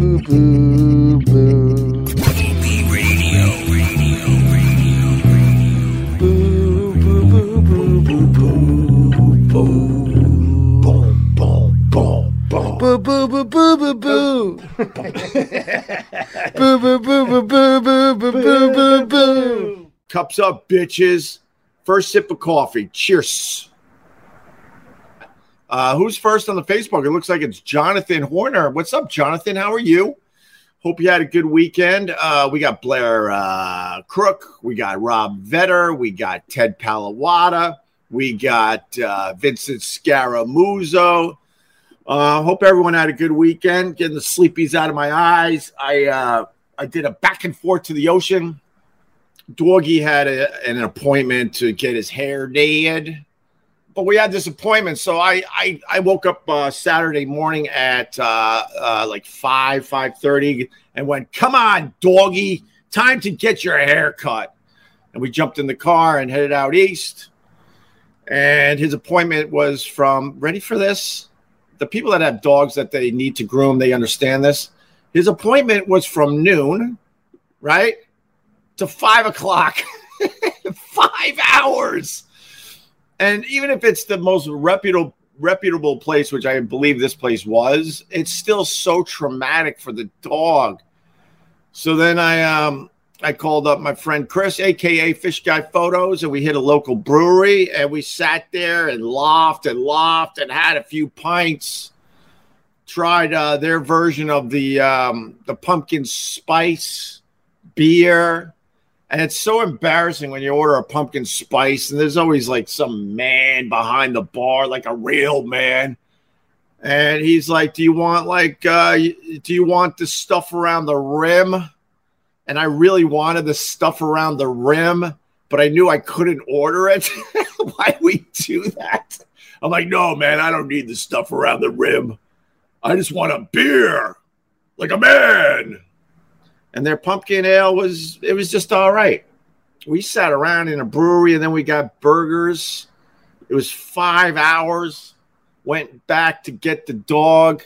boo, 0.00 0.18
boo, 0.18 1.20
boo. 1.20 2.04
Boo, 6.18 6.94
boo, 6.94 7.24
boo, 7.30 7.60
boo, 7.60 8.00
boo, 8.00 8.00
boo, 8.00 8.26
boo. 8.72 9.70
Boom, 10.80 11.34
boom, 11.34 11.84
boom, 11.90 12.48
boom. 12.48 12.78
Boo, 12.78 12.98
boo, 12.98 13.28
boo, 13.28 13.44
boo, 13.44 13.76
boo, 13.76 13.94
boo. 13.94 14.60
Boo, 16.56 16.78
boo, 16.78 16.98
boo, 16.98 17.26
boo, 17.26 17.42
boo, 17.42 17.80
boo, 17.80 18.14
boo, 18.14 18.32
boo, 18.32 18.70
boo, 18.72 19.06
boo. 19.06 19.90
Cups 20.08 20.38
up, 20.38 20.68
bitches. 20.68 21.38
First 21.84 22.12
sip 22.12 22.30
of 22.30 22.40
coffee. 22.40 22.88
Cheers. 22.92 23.69
Uh, 25.70 25.96
who's 25.96 26.18
first 26.18 26.48
on 26.48 26.56
the 26.56 26.64
Facebook? 26.64 27.06
It 27.06 27.10
looks 27.10 27.28
like 27.28 27.42
it's 27.42 27.60
Jonathan 27.60 28.22
Horner. 28.22 28.70
What's 28.70 28.92
up, 28.92 29.08
Jonathan? 29.08 29.54
How 29.54 29.72
are 29.72 29.78
you? 29.78 30.16
Hope 30.82 31.00
you 31.00 31.08
had 31.08 31.20
a 31.20 31.26
good 31.26 31.46
weekend. 31.46 32.10
Uh, 32.20 32.48
we 32.50 32.58
got 32.58 32.82
Blair 32.82 33.30
uh, 33.30 34.02
Crook. 34.08 34.58
We 34.62 34.74
got 34.74 35.00
Rob 35.00 35.40
Vetter. 35.44 35.96
We 35.96 36.10
got 36.10 36.48
Ted 36.48 36.76
Palawada. 36.76 37.76
We 38.10 38.32
got 38.32 38.98
uh, 38.98 39.34
Vincent 39.34 39.82
Scaramuzzo. 39.82 41.36
Uh, 42.04 42.42
hope 42.42 42.64
everyone 42.64 42.94
had 42.94 43.08
a 43.08 43.12
good 43.12 43.30
weekend. 43.30 43.96
Getting 43.96 44.16
the 44.16 44.20
sleepies 44.20 44.74
out 44.74 44.90
of 44.90 44.96
my 44.96 45.12
eyes. 45.12 45.72
I 45.78 46.06
uh, 46.06 46.46
I 46.78 46.86
did 46.86 47.04
a 47.04 47.12
back 47.12 47.44
and 47.44 47.56
forth 47.56 47.84
to 47.84 47.92
the 47.92 48.08
ocean. 48.08 48.60
Doggy 49.54 50.00
had 50.00 50.26
a, 50.26 50.68
an 50.68 50.82
appointment 50.82 51.54
to 51.56 51.70
get 51.70 51.94
his 51.94 52.10
hair 52.10 52.48
did, 52.48 53.24
but 53.94 54.04
we 54.04 54.16
had 54.16 54.32
this 54.32 54.46
appointment. 54.46 54.98
So 54.98 55.18
I 55.18 55.42
I, 55.50 55.80
I 55.90 56.00
woke 56.00 56.26
up 56.26 56.48
uh, 56.48 56.70
Saturday 56.70 57.24
morning 57.24 57.68
at 57.68 58.18
uh, 58.18 58.64
uh, 58.78 59.06
like 59.08 59.26
five 59.26 59.86
five 59.86 60.18
thirty 60.18 60.70
and 60.94 61.06
went, 61.06 61.32
"Come 61.32 61.54
on, 61.54 61.94
doggy, 62.00 62.64
time 62.90 63.20
to 63.20 63.30
get 63.30 63.64
your 63.64 63.78
hair 63.78 64.12
cut." 64.12 64.54
And 65.12 65.20
we 65.20 65.30
jumped 65.30 65.58
in 65.58 65.66
the 65.66 65.74
car 65.74 66.18
and 66.18 66.30
headed 66.30 66.52
out 66.52 66.74
east. 66.74 67.28
And 68.28 68.78
his 68.78 68.94
appointment 68.94 69.50
was 69.50 69.84
from 69.84 70.38
ready 70.38 70.60
for 70.60 70.78
this. 70.78 71.28
The 71.78 71.86
people 71.86 72.12
that 72.12 72.20
have 72.20 72.42
dogs 72.42 72.74
that 72.74 72.92
they 72.92 73.10
need 73.10 73.34
to 73.36 73.44
groom, 73.44 73.78
they 73.78 73.92
understand 73.92 74.44
this. 74.44 74.70
His 75.12 75.26
appointment 75.26 75.88
was 75.88 76.06
from 76.06 76.44
noon, 76.44 76.96
right? 77.60 77.96
to 78.80 78.86
five 78.86 79.26
o'clock. 79.26 79.76
five 80.74 81.38
hours. 81.52 82.24
And 83.20 83.44
even 83.44 83.70
if 83.70 83.84
it's 83.84 84.04
the 84.04 84.18
most 84.18 84.48
reputable 84.48 85.14
reputable 85.38 85.96
place, 85.96 86.32
which 86.32 86.44
I 86.46 86.60
believe 86.60 86.98
this 86.98 87.14
place 87.14 87.46
was, 87.46 88.04
it's 88.10 88.32
still 88.32 88.64
so 88.64 89.02
traumatic 89.02 89.78
for 89.78 89.92
the 89.92 90.10
dog. 90.22 90.80
So 91.72 91.96
then 91.96 92.18
I 92.18 92.42
um 92.42 92.90
I 93.22 93.34
called 93.34 93.66
up 93.66 93.78
my 93.78 93.94
friend 93.94 94.26
Chris, 94.26 94.58
aka 94.58 95.12
Fish 95.12 95.44
Guy 95.44 95.60
Photos, 95.60 96.22
and 96.22 96.32
we 96.32 96.42
hit 96.42 96.56
a 96.56 96.60
local 96.60 96.96
brewery 96.96 97.70
and 97.70 97.90
we 97.90 98.00
sat 98.00 98.46
there 98.52 98.88
and 98.88 99.04
laughed 99.04 99.66
and 99.66 99.78
laughed 99.78 100.38
and 100.38 100.50
had 100.50 100.78
a 100.78 100.82
few 100.82 101.08
pints. 101.08 101.92
Tried 102.86 103.34
uh, 103.34 103.58
their 103.58 103.80
version 103.80 104.30
of 104.30 104.48
the 104.48 104.80
um, 104.80 105.38
the 105.46 105.54
pumpkin 105.54 106.06
spice 106.06 107.20
beer. 107.74 108.54
And 109.10 109.20
it's 109.20 109.36
so 109.36 109.60
embarrassing 109.60 110.30
when 110.30 110.40
you 110.40 110.50
order 110.50 110.76
a 110.76 110.84
pumpkin 110.84 111.24
spice, 111.24 111.90
and 111.90 111.98
there's 111.98 112.16
always 112.16 112.48
like 112.48 112.68
some 112.68 113.16
man 113.16 113.68
behind 113.68 114.14
the 114.14 114.22
bar, 114.22 114.68
like 114.68 114.86
a 114.86 114.94
real 114.94 115.42
man. 115.42 115.96
And 116.80 117.20
he's 117.20 117.48
like, 117.48 117.74
Do 117.74 117.82
you 117.82 117.92
want 117.92 118.28
like 118.28 118.64
uh 118.64 118.96
do 118.96 119.52
you 119.52 119.64
want 119.64 119.96
the 119.96 120.06
stuff 120.06 120.52
around 120.52 120.86
the 120.86 120.96
rim? 120.96 121.56
And 122.46 122.58
I 122.58 122.64
really 122.64 123.04
wanted 123.04 123.46
the 123.46 123.54
stuff 123.54 124.00
around 124.00 124.36
the 124.36 124.48
rim, 124.48 125.14
but 125.48 125.60
I 125.60 125.68
knew 125.68 125.88
I 125.88 125.98
couldn't 125.98 126.42
order 126.48 126.88
it. 126.88 127.08
Why 127.58 127.98
we 128.00 128.24
do 128.32 128.70
that? 128.70 129.18
I'm 129.60 129.70
like, 129.70 129.88
no, 129.88 130.16
man, 130.16 130.40
I 130.40 130.50
don't 130.50 130.68
need 130.68 130.88
the 130.88 130.96
stuff 130.96 131.32
around 131.32 131.60
the 131.60 131.70
rim. 131.70 132.18
I 132.82 132.96
just 132.96 133.12
want 133.12 133.32
a 133.32 133.46
beer, 133.52 134.16
like 134.78 134.90
a 134.90 134.96
man 134.96 135.80
and 136.74 136.86
their 136.86 136.96
pumpkin 136.96 137.44
ale 137.44 137.74
was 137.74 138.18
it 138.22 138.32
was 138.32 138.50
just 138.50 138.72
all 138.72 138.92
right. 138.92 139.24
We 139.86 140.02
sat 140.02 140.32
around 140.32 140.68
in 140.68 140.80
a 140.80 140.84
brewery 140.84 141.34
and 141.34 141.42
then 141.42 141.52
we 141.52 141.62
got 141.62 142.00
burgers. 142.00 142.86
It 143.48 143.54
was 143.54 143.70
five 143.70 144.36
hours. 144.36 145.14
Went 145.64 146.06
back 146.06 146.44
to 146.44 146.52
get 146.52 146.86
the 146.86 146.94
dog, 146.94 147.62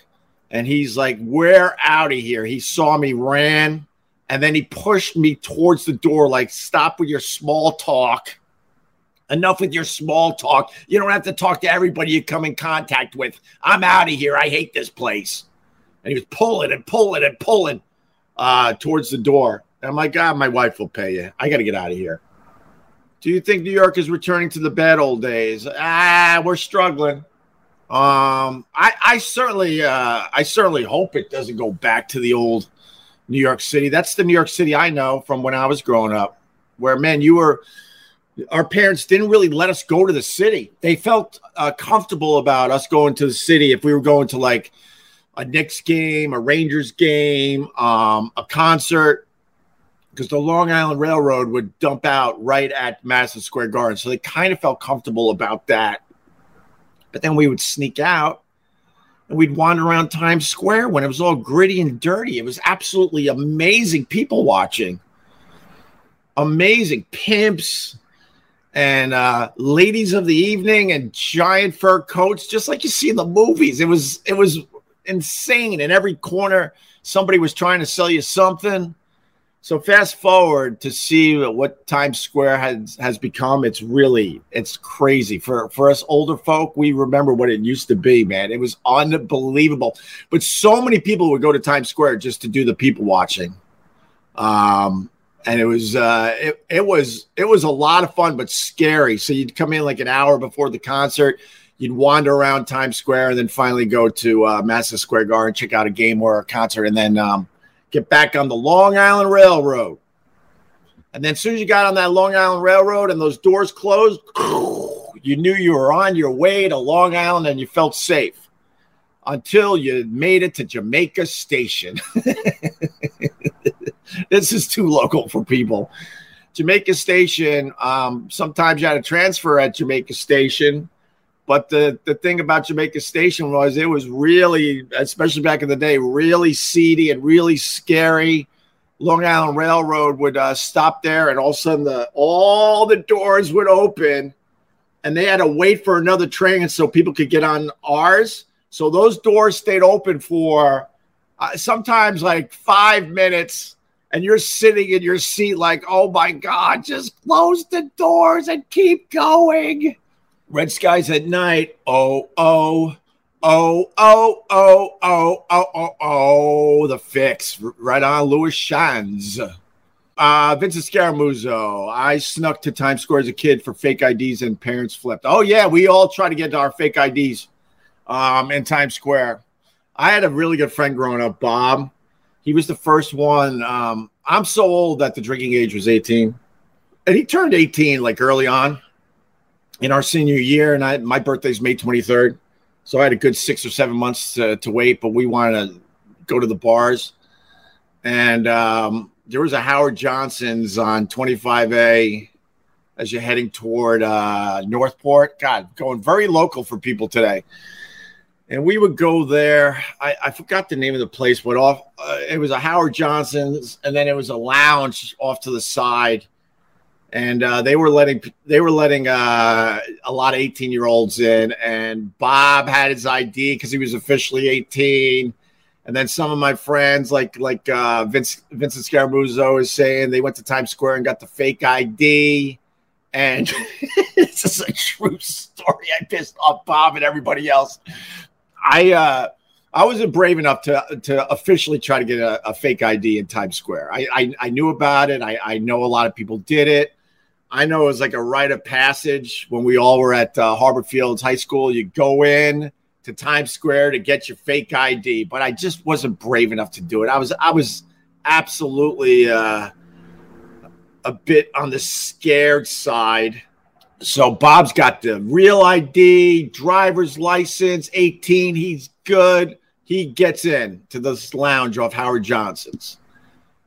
and 0.50 0.66
he's 0.66 0.96
like, 0.96 1.18
"We're 1.20 1.76
out 1.82 2.12
of 2.12 2.18
here." 2.18 2.44
He 2.44 2.58
saw 2.58 2.98
me, 2.98 3.12
ran, 3.12 3.86
and 4.28 4.42
then 4.42 4.54
he 4.54 4.62
pushed 4.62 5.16
me 5.16 5.36
towards 5.36 5.84
the 5.84 5.92
door, 5.92 6.28
like, 6.28 6.50
"Stop 6.50 6.98
with 6.98 7.08
your 7.08 7.20
small 7.20 7.72
talk." 7.72 8.36
Enough 9.30 9.60
with 9.60 9.72
your 9.72 9.84
small 9.84 10.34
talk. 10.34 10.72
You 10.86 10.98
don't 10.98 11.10
have 11.10 11.22
to 11.22 11.32
talk 11.32 11.60
to 11.62 11.72
everybody 11.72 12.12
you 12.12 12.22
come 12.22 12.44
in 12.44 12.54
contact 12.54 13.16
with. 13.16 13.40
I'm 13.62 13.82
out 13.82 14.08
of 14.08 14.14
here. 14.14 14.36
I 14.36 14.48
hate 14.48 14.74
this 14.74 14.90
place. 14.90 15.44
And 16.02 16.10
he 16.10 16.14
was 16.14 16.26
pulling 16.30 16.72
and 16.72 16.84
pulling 16.84 17.24
and 17.24 17.38
pulling 17.38 17.80
uh, 18.36 18.74
towards 18.74 19.10
the 19.10 19.18
door. 19.18 19.64
And 19.82 19.88
I'm 19.88 19.96
like, 19.96 20.12
God, 20.12 20.36
my 20.36 20.48
wife 20.48 20.78
will 20.78 20.88
pay 20.88 21.14
you. 21.14 21.32
I 21.38 21.48
got 21.48 21.58
to 21.58 21.64
get 21.64 21.74
out 21.74 21.90
of 21.90 21.96
here. 21.96 22.20
Do 23.20 23.30
you 23.30 23.40
think 23.40 23.62
New 23.62 23.70
York 23.70 23.96
is 23.96 24.10
returning 24.10 24.50
to 24.50 24.58
the 24.58 24.70
bad 24.70 24.98
old 24.98 25.22
days? 25.22 25.66
Ah, 25.66 26.42
we're 26.44 26.56
struggling. 26.56 27.24
Um, 27.90 28.66
I, 28.74 28.92
I 29.04 29.18
certainly, 29.18 29.82
uh, 29.82 30.24
I 30.32 30.42
certainly 30.42 30.84
hope 30.84 31.16
it 31.16 31.30
doesn't 31.30 31.56
go 31.56 31.72
back 31.72 32.08
to 32.08 32.20
the 32.20 32.34
old 32.34 32.68
New 33.28 33.38
York 33.38 33.60
City. 33.60 33.88
That's 33.88 34.14
the 34.14 34.24
New 34.24 34.32
York 34.32 34.48
City 34.48 34.74
I 34.74 34.90
know 34.90 35.20
from 35.20 35.42
when 35.42 35.54
I 35.54 35.66
was 35.66 35.82
growing 35.82 36.12
up, 36.12 36.38
where 36.78 36.98
man, 36.98 37.20
you 37.20 37.36
were. 37.36 37.62
Our 38.50 38.64
parents 38.64 39.06
didn't 39.06 39.28
really 39.28 39.48
let 39.48 39.70
us 39.70 39.84
go 39.84 40.04
to 40.04 40.12
the 40.12 40.20
city. 40.20 40.72
They 40.80 40.96
felt 40.96 41.38
uh, 41.56 41.70
comfortable 41.70 42.38
about 42.38 42.72
us 42.72 42.88
going 42.88 43.14
to 43.14 43.26
the 43.26 43.32
city 43.32 43.70
if 43.70 43.84
we 43.84 43.94
were 43.94 44.00
going 44.00 44.26
to 44.28 44.38
like 44.38 44.72
a 45.36 45.44
Knicks 45.44 45.80
game, 45.80 46.32
a 46.32 46.38
Rangers 46.38 46.92
game, 46.92 47.68
um, 47.76 48.30
a 48.36 48.44
concert, 48.44 49.26
because 50.10 50.28
the 50.28 50.38
Long 50.38 50.70
Island 50.70 51.00
Railroad 51.00 51.48
would 51.48 51.76
dump 51.78 52.06
out 52.06 52.42
right 52.42 52.70
at 52.70 53.04
Madison 53.04 53.40
Square 53.40 53.68
Garden. 53.68 53.96
So 53.96 54.08
they 54.08 54.18
kind 54.18 54.52
of 54.52 54.60
felt 54.60 54.80
comfortable 54.80 55.30
about 55.30 55.66
that. 55.66 56.02
But 57.12 57.22
then 57.22 57.34
we 57.36 57.48
would 57.48 57.60
sneak 57.60 57.98
out 57.98 58.42
and 59.28 59.38
we'd 59.38 59.56
wander 59.56 59.86
around 59.86 60.10
Times 60.10 60.46
Square 60.46 60.88
when 60.90 61.04
it 61.04 61.08
was 61.08 61.20
all 61.20 61.36
gritty 61.36 61.80
and 61.80 61.98
dirty. 61.98 62.38
It 62.38 62.44
was 62.44 62.60
absolutely 62.64 63.28
amazing 63.28 64.06
people 64.06 64.44
watching. 64.44 65.00
Amazing 66.36 67.06
pimps 67.10 67.96
and 68.74 69.14
uh, 69.14 69.50
ladies 69.56 70.12
of 70.12 70.26
the 70.26 70.34
evening 70.34 70.92
and 70.92 71.12
giant 71.12 71.74
fur 71.74 72.02
coats, 72.02 72.46
just 72.48 72.66
like 72.66 72.82
you 72.82 72.90
see 72.90 73.08
in 73.08 73.16
the 73.16 73.24
movies. 73.24 73.80
It 73.80 73.86
was 73.86 74.20
it 74.26 74.36
was 74.36 74.58
insane. 75.06 75.80
In 75.80 75.90
every 75.90 76.14
corner, 76.14 76.74
somebody 77.02 77.38
was 77.38 77.54
trying 77.54 77.80
to 77.80 77.86
sell 77.86 78.10
you 78.10 78.22
something. 78.22 78.94
So 79.64 79.80
fast 79.80 80.16
forward 80.16 80.82
to 80.82 80.90
see 80.90 81.38
what 81.38 81.86
Times 81.86 82.20
Square 82.20 82.58
has 82.58 82.98
has 83.00 83.16
become. 83.16 83.64
It's 83.64 83.80
really 83.80 84.42
it's 84.50 84.76
crazy 84.76 85.38
for 85.38 85.70
for 85.70 85.90
us 85.90 86.04
older 86.06 86.36
folk. 86.36 86.76
We 86.76 86.92
remember 86.92 87.32
what 87.32 87.48
it 87.48 87.60
used 87.60 87.88
to 87.88 87.96
be, 87.96 88.26
man. 88.26 88.52
It 88.52 88.60
was 88.60 88.76
unbelievable. 88.84 89.96
But 90.28 90.42
so 90.42 90.82
many 90.82 91.00
people 91.00 91.30
would 91.30 91.40
go 91.40 91.50
to 91.50 91.58
Times 91.58 91.88
Square 91.88 92.16
just 92.16 92.42
to 92.42 92.48
do 92.48 92.66
the 92.66 92.74
people 92.74 93.06
watching. 93.06 93.54
Um, 94.34 95.08
and 95.46 95.58
it 95.58 95.64
was 95.64 95.96
uh, 95.96 96.34
it 96.38 96.64
it 96.68 96.84
was 96.86 97.28
it 97.34 97.48
was 97.48 97.64
a 97.64 97.70
lot 97.70 98.04
of 98.04 98.14
fun, 98.14 98.36
but 98.36 98.50
scary. 98.50 99.16
So 99.16 99.32
you'd 99.32 99.56
come 99.56 99.72
in 99.72 99.82
like 99.82 100.00
an 100.00 100.08
hour 100.08 100.38
before 100.38 100.68
the 100.68 100.78
concert 100.78 101.40
you'd 101.78 101.92
wander 101.92 102.34
around 102.34 102.66
Times 102.66 102.96
Square 102.96 103.30
and 103.30 103.38
then 103.38 103.48
finally 103.48 103.84
go 103.84 104.08
to 104.08 104.46
uh, 104.46 104.62
Madison 104.62 104.98
Square 104.98 105.26
Garden, 105.26 105.54
check 105.54 105.72
out 105.72 105.86
a 105.86 105.90
game 105.90 106.22
or 106.22 106.38
a 106.38 106.44
concert, 106.44 106.84
and 106.84 106.96
then 106.96 107.18
um, 107.18 107.48
get 107.90 108.08
back 108.08 108.36
on 108.36 108.48
the 108.48 108.54
Long 108.54 108.96
Island 108.96 109.30
Railroad. 109.30 109.98
And 111.12 111.24
then 111.24 111.32
as 111.32 111.40
soon 111.40 111.54
as 111.54 111.60
you 111.60 111.66
got 111.66 111.86
on 111.86 111.94
that 111.94 112.12
Long 112.12 112.34
Island 112.34 112.62
Railroad 112.62 113.10
and 113.10 113.20
those 113.20 113.38
doors 113.38 113.70
closed, 113.72 114.20
you 115.22 115.36
knew 115.36 115.54
you 115.54 115.72
were 115.72 115.92
on 115.92 116.16
your 116.16 116.32
way 116.32 116.68
to 116.68 116.76
Long 116.76 117.16
Island 117.16 117.46
and 117.46 117.60
you 117.60 117.66
felt 117.66 117.94
safe 117.94 118.48
until 119.26 119.76
you 119.76 120.04
made 120.06 120.42
it 120.42 120.54
to 120.56 120.64
Jamaica 120.64 121.26
Station. 121.26 122.00
this 124.30 124.52
is 124.52 124.68
too 124.68 124.88
local 124.88 125.28
for 125.28 125.44
people. 125.44 125.90
Jamaica 126.52 126.94
Station, 126.94 127.72
um, 127.80 128.28
sometimes 128.30 128.80
you 128.80 128.86
had 128.86 128.94
to 128.94 129.02
transfer 129.02 129.58
at 129.58 129.74
Jamaica 129.74 130.14
Station 130.14 130.88
but 131.46 131.68
the, 131.68 131.98
the 132.04 132.14
thing 132.14 132.40
about 132.40 132.66
Jamaica 132.66 133.00
Station 133.00 133.52
was 133.52 133.76
it 133.76 133.88
was 133.88 134.08
really, 134.08 134.86
especially 134.96 135.42
back 135.42 135.62
in 135.62 135.68
the 135.68 135.76
day, 135.76 135.98
really 135.98 136.54
seedy 136.54 137.10
and 137.10 137.22
really 137.22 137.56
scary. 137.56 138.48
Long 138.98 139.24
Island 139.24 139.56
Railroad 139.56 140.18
would 140.18 140.36
uh, 140.36 140.54
stop 140.54 141.02
there, 141.02 141.28
and 141.28 141.38
all 141.38 141.50
of 141.50 141.56
a 141.56 141.58
sudden, 141.58 141.84
the 141.84 142.08
all 142.14 142.86
the 142.86 142.96
doors 142.96 143.52
would 143.52 143.68
open, 143.68 144.32
and 145.02 145.16
they 145.16 145.26
had 145.26 145.38
to 145.38 145.46
wait 145.46 145.84
for 145.84 145.98
another 145.98 146.26
train 146.26 146.68
so 146.68 146.88
people 146.88 147.12
could 147.12 147.28
get 147.28 147.44
on 147.44 147.70
ours. 147.82 148.46
So 148.70 148.88
those 148.88 149.18
doors 149.18 149.56
stayed 149.56 149.82
open 149.82 150.20
for 150.20 150.88
uh, 151.38 151.56
sometimes 151.56 152.22
like 152.22 152.52
five 152.52 153.08
minutes, 153.08 153.76
and 154.12 154.24
you're 154.24 154.38
sitting 154.38 154.88
in 154.90 155.02
your 155.02 155.18
seat 155.18 155.58
like, 155.58 155.84
oh 155.88 156.10
my 156.10 156.32
God, 156.32 156.84
just 156.84 157.20
close 157.22 157.66
the 157.66 157.90
doors 157.96 158.48
and 158.48 158.68
keep 158.70 159.10
going. 159.10 159.96
Red 160.48 160.70
skies 160.70 161.10
at 161.10 161.26
night. 161.26 161.78
Oh, 161.86 162.28
oh, 162.36 162.96
oh, 163.42 163.90
oh, 163.96 164.42
oh, 164.50 164.96
oh, 165.02 165.44
oh, 165.50 165.66
oh, 165.74 165.96
oh. 166.00 166.86
The 166.86 166.98
fix. 166.98 167.60
Right 167.60 168.02
on 168.02 168.24
Louis 168.24 168.52
Shans. 168.52 169.40
Uh, 170.16 170.56
Vincent 170.60 170.84
Scaramuzzo. 170.84 171.88
I 171.92 172.18
snuck 172.18 172.62
to 172.62 172.72
Times 172.72 173.02
Square 173.02 173.20
as 173.20 173.28
a 173.28 173.32
kid 173.32 173.64
for 173.64 173.74
fake 173.74 174.02
IDs 174.02 174.42
and 174.42 174.60
parents 174.60 174.94
flipped. 174.94 175.24
Oh, 175.26 175.40
yeah. 175.40 175.66
We 175.66 175.88
all 175.88 176.08
try 176.08 176.28
to 176.28 176.34
get 176.34 176.54
our 176.54 176.70
fake 176.72 176.96
IDs 176.96 177.48
um, 178.06 178.50
in 178.50 178.64
Times 178.64 178.94
Square. 178.94 179.42
I 179.96 180.10
had 180.10 180.24
a 180.24 180.30
really 180.30 180.56
good 180.56 180.72
friend 180.72 180.94
growing 180.94 181.22
up, 181.22 181.40
Bob. 181.40 181.90
He 182.42 182.52
was 182.52 182.66
the 182.66 182.74
first 182.74 183.14
one. 183.14 183.62
Um, 183.62 184.10
I'm 184.26 184.44
so 184.44 184.64
old 184.64 184.98
that 184.98 185.14
the 185.14 185.20
drinking 185.20 185.54
age 185.54 185.74
was 185.74 185.88
18. 185.88 186.34
And 187.06 187.16
he 187.16 187.24
turned 187.24 187.54
18 187.54 188.02
like 188.02 188.20
early 188.20 188.46
on 188.46 188.80
in 189.84 189.92
our 189.92 190.02
senior 190.02 190.36
year. 190.36 190.74
And 190.74 190.82
I, 190.82 190.96
my 190.98 191.18
birthday's 191.18 191.60
May 191.60 191.76
23rd. 191.76 192.38
So 192.84 193.00
I 193.00 193.04
had 193.04 193.12
a 193.12 193.16
good 193.16 193.36
six 193.36 193.66
or 193.66 193.70
seven 193.70 193.94
months 193.94 194.32
to, 194.34 194.56
to 194.56 194.70
wait, 194.70 195.00
but 195.00 195.10
we 195.10 195.26
wanted 195.26 195.68
to 195.68 195.80
go 196.26 196.40
to 196.40 196.46
the 196.46 196.54
bars. 196.54 197.12
And 198.02 198.48
um, 198.48 199.12
there 199.26 199.42
was 199.42 199.52
a 199.52 199.60
Howard 199.60 199.96
Johnson's 199.96 200.78
on 200.78 201.06
25A 201.06 202.30
as 202.96 203.12
you're 203.12 203.20
heading 203.20 203.50
toward 203.50 204.02
uh, 204.02 204.62
Northport. 204.66 205.38
God, 205.38 205.68
going 205.76 206.02
very 206.02 206.28
local 206.28 206.64
for 206.64 206.78
people 206.78 207.06
today. 207.06 207.44
And 208.48 208.64
we 208.64 208.78
would 208.78 208.96
go 208.96 209.24
there. 209.24 209.82
I, 210.00 210.16
I 210.26 210.30
forgot 210.30 210.68
the 210.68 210.76
name 210.76 210.94
of 210.94 211.00
the 211.00 211.06
place, 211.06 211.40
but 211.40 211.56
off 211.56 211.82
uh, 211.98 212.20
it 212.28 212.38
was 212.38 212.50
a 212.50 212.58
Howard 212.58 212.94
Johnson's, 212.94 213.78
and 213.84 213.94
then 213.94 214.08
it 214.08 214.16
was 214.16 214.30
a 214.30 214.36
lounge 214.36 215.14
off 215.18 215.40
to 215.40 215.50
the 215.50 215.60
side, 215.60 216.26
and 217.14 217.42
uh, 217.42 217.62
they 217.62 217.76
were 217.76 217.88
letting 217.88 218.22
they 218.44 218.60
were 218.60 218.70
letting 218.70 219.08
uh, 219.08 219.80
a 220.04 220.12
lot 220.12 220.34
of 220.34 220.40
18 220.40 220.70
year 220.70 220.84
olds 220.84 221.20
in. 221.20 221.52
And 221.52 222.16
Bob 222.18 222.68
had 222.68 222.90
his 222.90 223.06
ID 223.06 223.54
because 223.54 223.70
he 223.70 223.78
was 223.78 223.94
officially 223.94 224.48
18 224.48 225.32
and 225.86 225.94
then 225.94 226.08
some 226.08 226.30
of 226.30 226.38
my 226.38 226.54
friends, 226.54 227.12
like 227.12 227.38
like 227.38 227.68
uh, 227.68 228.06
Vince 228.06 228.42
Vincent 228.50 228.86
Scaramuzzo, 228.86 229.60
is 229.60 229.70
saying 229.70 230.10
they 230.10 230.22
went 230.22 230.36
to 230.36 230.42
Times 230.42 230.70
Square 230.70 230.96
and 230.96 231.04
got 231.04 231.20
the 231.20 231.26
fake 231.26 231.62
ID. 231.62 232.58
And 233.12 233.46
this 234.16 234.44
is 234.44 234.60
a 234.60 234.72
true 234.72 235.18
story. 235.18 235.86
I 236.00 236.04
pissed 236.04 236.36
off 236.40 236.64
Bob 236.64 236.96
and 236.96 237.04
everybody 237.04 237.50
else. 237.50 237.78
I 238.64 238.92
uh, 238.92 239.28
I 239.74 239.84
wasn't 239.84 240.12
brave 240.12 240.38
enough 240.38 240.62
to 240.62 241.00
to 241.02 241.28
officially 241.28 241.78
try 241.78 241.98
to 241.98 242.04
get 242.06 242.18
a, 242.18 242.48
a 242.48 242.54
fake 242.54 242.82
ID 242.82 243.18
in 243.18 243.26
Times 243.26 243.56
Square. 243.56 243.92
I, 243.92 244.06
I, 244.12 244.34
I 244.40 244.50
knew 244.50 244.70
about 244.70 245.10
it. 245.10 245.20
I, 245.20 245.38
I 245.44 245.58
know 245.58 245.84
a 245.84 245.86
lot 245.86 246.06
of 246.06 246.14
people 246.14 246.38
did 246.38 246.66
it. 246.66 246.93
I 247.54 247.66
know 247.66 247.82
it 247.82 247.86
was 247.86 248.00
like 248.00 248.14
a 248.14 248.22
rite 248.22 248.50
of 248.50 248.64
passage 248.64 249.46
when 249.48 249.62
we 249.62 249.78
all 249.78 250.00
were 250.00 250.12
at 250.12 250.36
uh, 250.36 250.56
Harbor 250.56 250.82
Fields 250.82 251.22
High 251.22 251.36
School. 251.36 251.70
You 251.70 251.84
go 251.84 252.24
in 252.24 252.72
to 253.04 253.12
Times 253.12 253.52
Square 253.52 253.92
to 253.92 254.00
get 254.00 254.28
your 254.28 254.36
fake 254.38 254.74
ID, 254.74 255.24
but 255.26 255.40
I 255.40 255.52
just 255.52 255.86
wasn't 255.86 256.18
brave 256.18 256.50
enough 256.50 256.72
to 256.72 256.80
do 256.80 257.04
it. 257.04 257.08
I 257.08 257.16
was 257.16 257.32
I 257.38 257.52
was 257.52 257.84
absolutely 258.24 259.30
uh, 259.30 259.70
a 261.04 261.12
bit 261.12 261.52
on 261.54 261.70
the 261.70 261.78
scared 261.78 262.66
side. 262.66 263.40
So 264.00 264.32
Bob's 264.32 264.72
got 264.72 265.00
the 265.00 265.20
real 265.20 265.62
ID, 265.62 266.46
driver's 266.46 267.20
license, 267.20 267.88
18. 267.92 268.56
He's 268.56 268.90
good. 269.04 269.58
He 269.84 270.06
gets 270.06 270.44
in 270.44 270.82
to 270.88 270.98
this 270.98 271.32
lounge 271.34 271.78
off 271.78 271.92
Howard 271.92 272.24
Johnson's. 272.24 272.98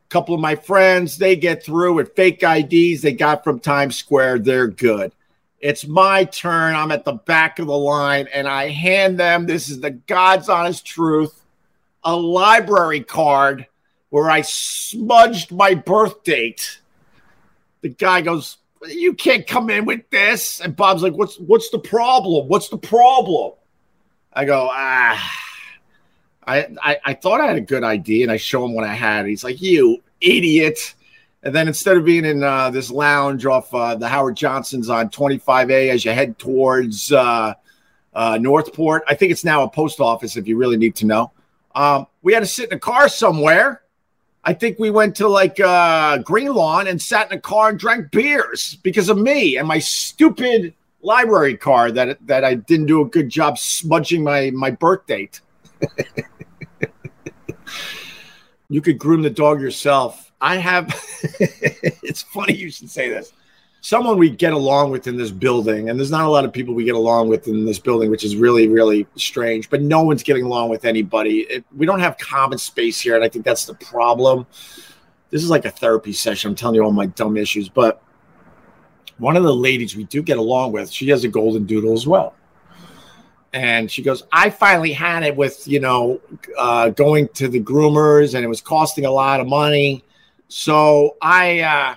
Couple 0.09 0.33
of 0.33 0.41
my 0.41 0.55
friends, 0.55 1.17
they 1.17 1.35
get 1.35 1.63
through 1.63 1.93
with 1.93 2.15
fake 2.15 2.41
IDs 2.41 3.01
they 3.01 3.11
got 3.11 3.43
from 3.43 3.59
Times 3.59 3.97
Square. 3.97 4.39
They're 4.39 4.67
good. 4.67 5.11
It's 5.59 5.85
my 5.85 6.23
turn. 6.23 6.75
I'm 6.75 6.91
at 6.91 7.03
the 7.03 7.13
back 7.13 7.59
of 7.59 7.67
the 7.67 7.77
line 7.77 8.27
and 8.33 8.47
I 8.47 8.69
hand 8.69 9.19
them 9.19 9.45
this 9.45 9.69
is 9.69 9.81
the 9.81 9.91
God's 9.91 10.49
honest 10.49 10.85
truth 10.85 11.43
a 12.03 12.15
library 12.15 13.01
card 13.01 13.67
where 14.09 14.29
I 14.29 14.41
smudged 14.41 15.51
my 15.51 15.73
birth 15.73 16.23
date. 16.23 16.79
The 17.81 17.89
guy 17.89 18.21
goes, 18.21 18.57
"You 18.87 19.13
can't 19.13 19.45
come 19.45 19.69
in 19.69 19.83
with 19.83 20.09
this." 20.09 20.61
And 20.61 20.75
Bob's 20.75 21.03
like, 21.03 21.13
"What's 21.13 21.37
what's 21.37 21.69
the 21.69 21.79
problem? 21.79 22.47
What's 22.47 22.69
the 22.69 22.77
problem?" 22.77 23.53
I 24.31 24.45
go, 24.45 24.69
"Ah." 24.71 25.46
I, 26.47 26.67
I, 26.81 26.97
I 27.03 27.13
thought 27.13 27.41
I 27.41 27.47
had 27.47 27.57
a 27.57 27.61
good 27.61 27.83
idea 27.83 28.23
and 28.23 28.31
I 28.31 28.37
show 28.37 28.65
him 28.65 28.73
what 28.73 28.85
I 28.85 28.93
had. 28.93 29.25
He's 29.25 29.43
like, 29.43 29.61
You 29.61 30.01
idiot. 30.21 30.95
And 31.43 31.53
then 31.53 31.67
instead 31.67 31.97
of 31.97 32.05
being 32.05 32.25
in 32.25 32.43
uh, 32.43 32.71
this 32.71 32.89
lounge 32.89 33.45
off 33.45 33.73
uh, 33.73 33.95
the 33.95 34.07
Howard 34.07 34.35
Johnson's 34.35 34.89
on 34.89 35.09
25A 35.09 35.89
as 35.89 36.03
you 36.03 36.11
head 36.11 36.39
towards 36.39 37.11
uh, 37.11 37.53
uh, 38.13 38.37
Northport, 38.41 39.03
I 39.07 39.13
think 39.13 39.31
it's 39.31 39.43
now 39.43 39.63
a 39.63 39.69
post 39.69 39.99
office 39.99 40.35
if 40.35 40.47
you 40.47 40.57
really 40.57 40.77
need 40.77 40.95
to 40.95 41.05
know. 41.05 41.31
Um, 41.75 42.07
we 42.23 42.33
had 42.33 42.39
to 42.39 42.47
sit 42.47 42.71
in 42.71 42.77
a 42.77 42.79
car 42.79 43.07
somewhere. 43.07 43.83
I 44.43 44.53
think 44.53 44.79
we 44.79 44.89
went 44.89 45.15
to 45.17 45.27
like 45.27 45.59
uh, 45.59 46.19
Greenlawn 46.19 46.87
and 46.87 47.01
sat 47.01 47.31
in 47.31 47.37
a 47.37 47.41
car 47.41 47.69
and 47.69 47.77
drank 47.77 48.11
beers 48.11 48.75
because 48.81 49.09
of 49.09 49.17
me 49.17 49.57
and 49.57 49.67
my 49.67 49.79
stupid 49.79 50.73
library 51.01 51.55
card 51.55 51.95
that 51.95 52.17
that 52.25 52.43
I 52.43 52.55
didn't 52.55 52.87
do 52.87 53.01
a 53.01 53.05
good 53.05 53.29
job 53.29 53.57
smudging 53.59 54.23
my 54.23 54.49
my 54.51 54.71
birth 54.71 55.05
date. 55.05 55.41
you 58.69 58.81
could 58.81 58.97
groom 58.97 59.21
the 59.21 59.29
dog 59.29 59.61
yourself 59.61 60.27
I 60.41 60.57
have. 60.57 60.87
it's 61.39 62.21
funny 62.21 62.53
you 62.53 62.69
should 62.69 62.89
say 62.89 63.09
this. 63.09 63.33
Someone 63.81 64.17
we 64.17 64.29
get 64.29 64.53
along 64.53 64.91
with 64.91 65.07
in 65.07 65.17
this 65.17 65.31
building, 65.31 65.89
and 65.89 65.99
there's 65.99 66.11
not 66.11 66.25
a 66.25 66.29
lot 66.29 66.45
of 66.45 66.51
people 66.51 66.73
we 66.73 66.83
get 66.83 66.95
along 66.95 67.29
with 67.29 67.47
in 67.47 67.65
this 67.65 67.79
building, 67.79 68.09
which 68.11 68.23
is 68.23 68.35
really, 68.35 68.67
really 68.67 69.07
strange. 69.15 69.69
But 69.69 69.81
no 69.81 70.03
one's 70.03 70.23
getting 70.23 70.43
along 70.43 70.69
with 70.69 70.83
anybody. 70.83 71.41
It, 71.41 71.65
we 71.75 71.85
don't 71.85 71.99
have 71.99 72.17
common 72.17 72.57
space 72.57 72.99
here, 72.99 73.15
and 73.15 73.23
I 73.23 73.29
think 73.29 73.45
that's 73.45 73.65
the 73.65 73.75
problem. 73.75 74.45
This 75.29 75.43
is 75.43 75.49
like 75.49 75.65
a 75.65 75.71
therapy 75.71 76.11
session. 76.11 76.49
I'm 76.49 76.55
telling 76.55 76.75
you 76.75 76.83
all 76.83 76.91
my 76.91 77.05
dumb 77.05 77.37
issues, 77.37 77.69
but 77.69 78.01
one 79.19 79.37
of 79.37 79.43
the 79.43 79.55
ladies 79.55 79.95
we 79.95 80.03
do 80.05 80.21
get 80.21 80.37
along 80.37 80.71
with, 80.71 80.91
she 80.91 81.07
has 81.09 81.23
a 81.23 81.27
golden 81.27 81.65
doodle 81.65 81.93
as 81.93 82.05
well 82.05 82.35
and 83.53 83.89
she 83.89 84.01
goes 84.01 84.23
i 84.31 84.49
finally 84.49 84.91
had 84.91 85.23
it 85.23 85.35
with 85.35 85.67
you 85.67 85.79
know 85.79 86.19
uh, 86.57 86.89
going 86.89 87.27
to 87.29 87.47
the 87.47 87.59
groomers 87.59 88.35
and 88.35 88.43
it 88.43 88.47
was 88.47 88.61
costing 88.61 89.05
a 89.05 89.11
lot 89.11 89.39
of 89.39 89.47
money 89.47 90.03
so 90.47 91.17
I 91.21 91.59
uh, 91.61 91.95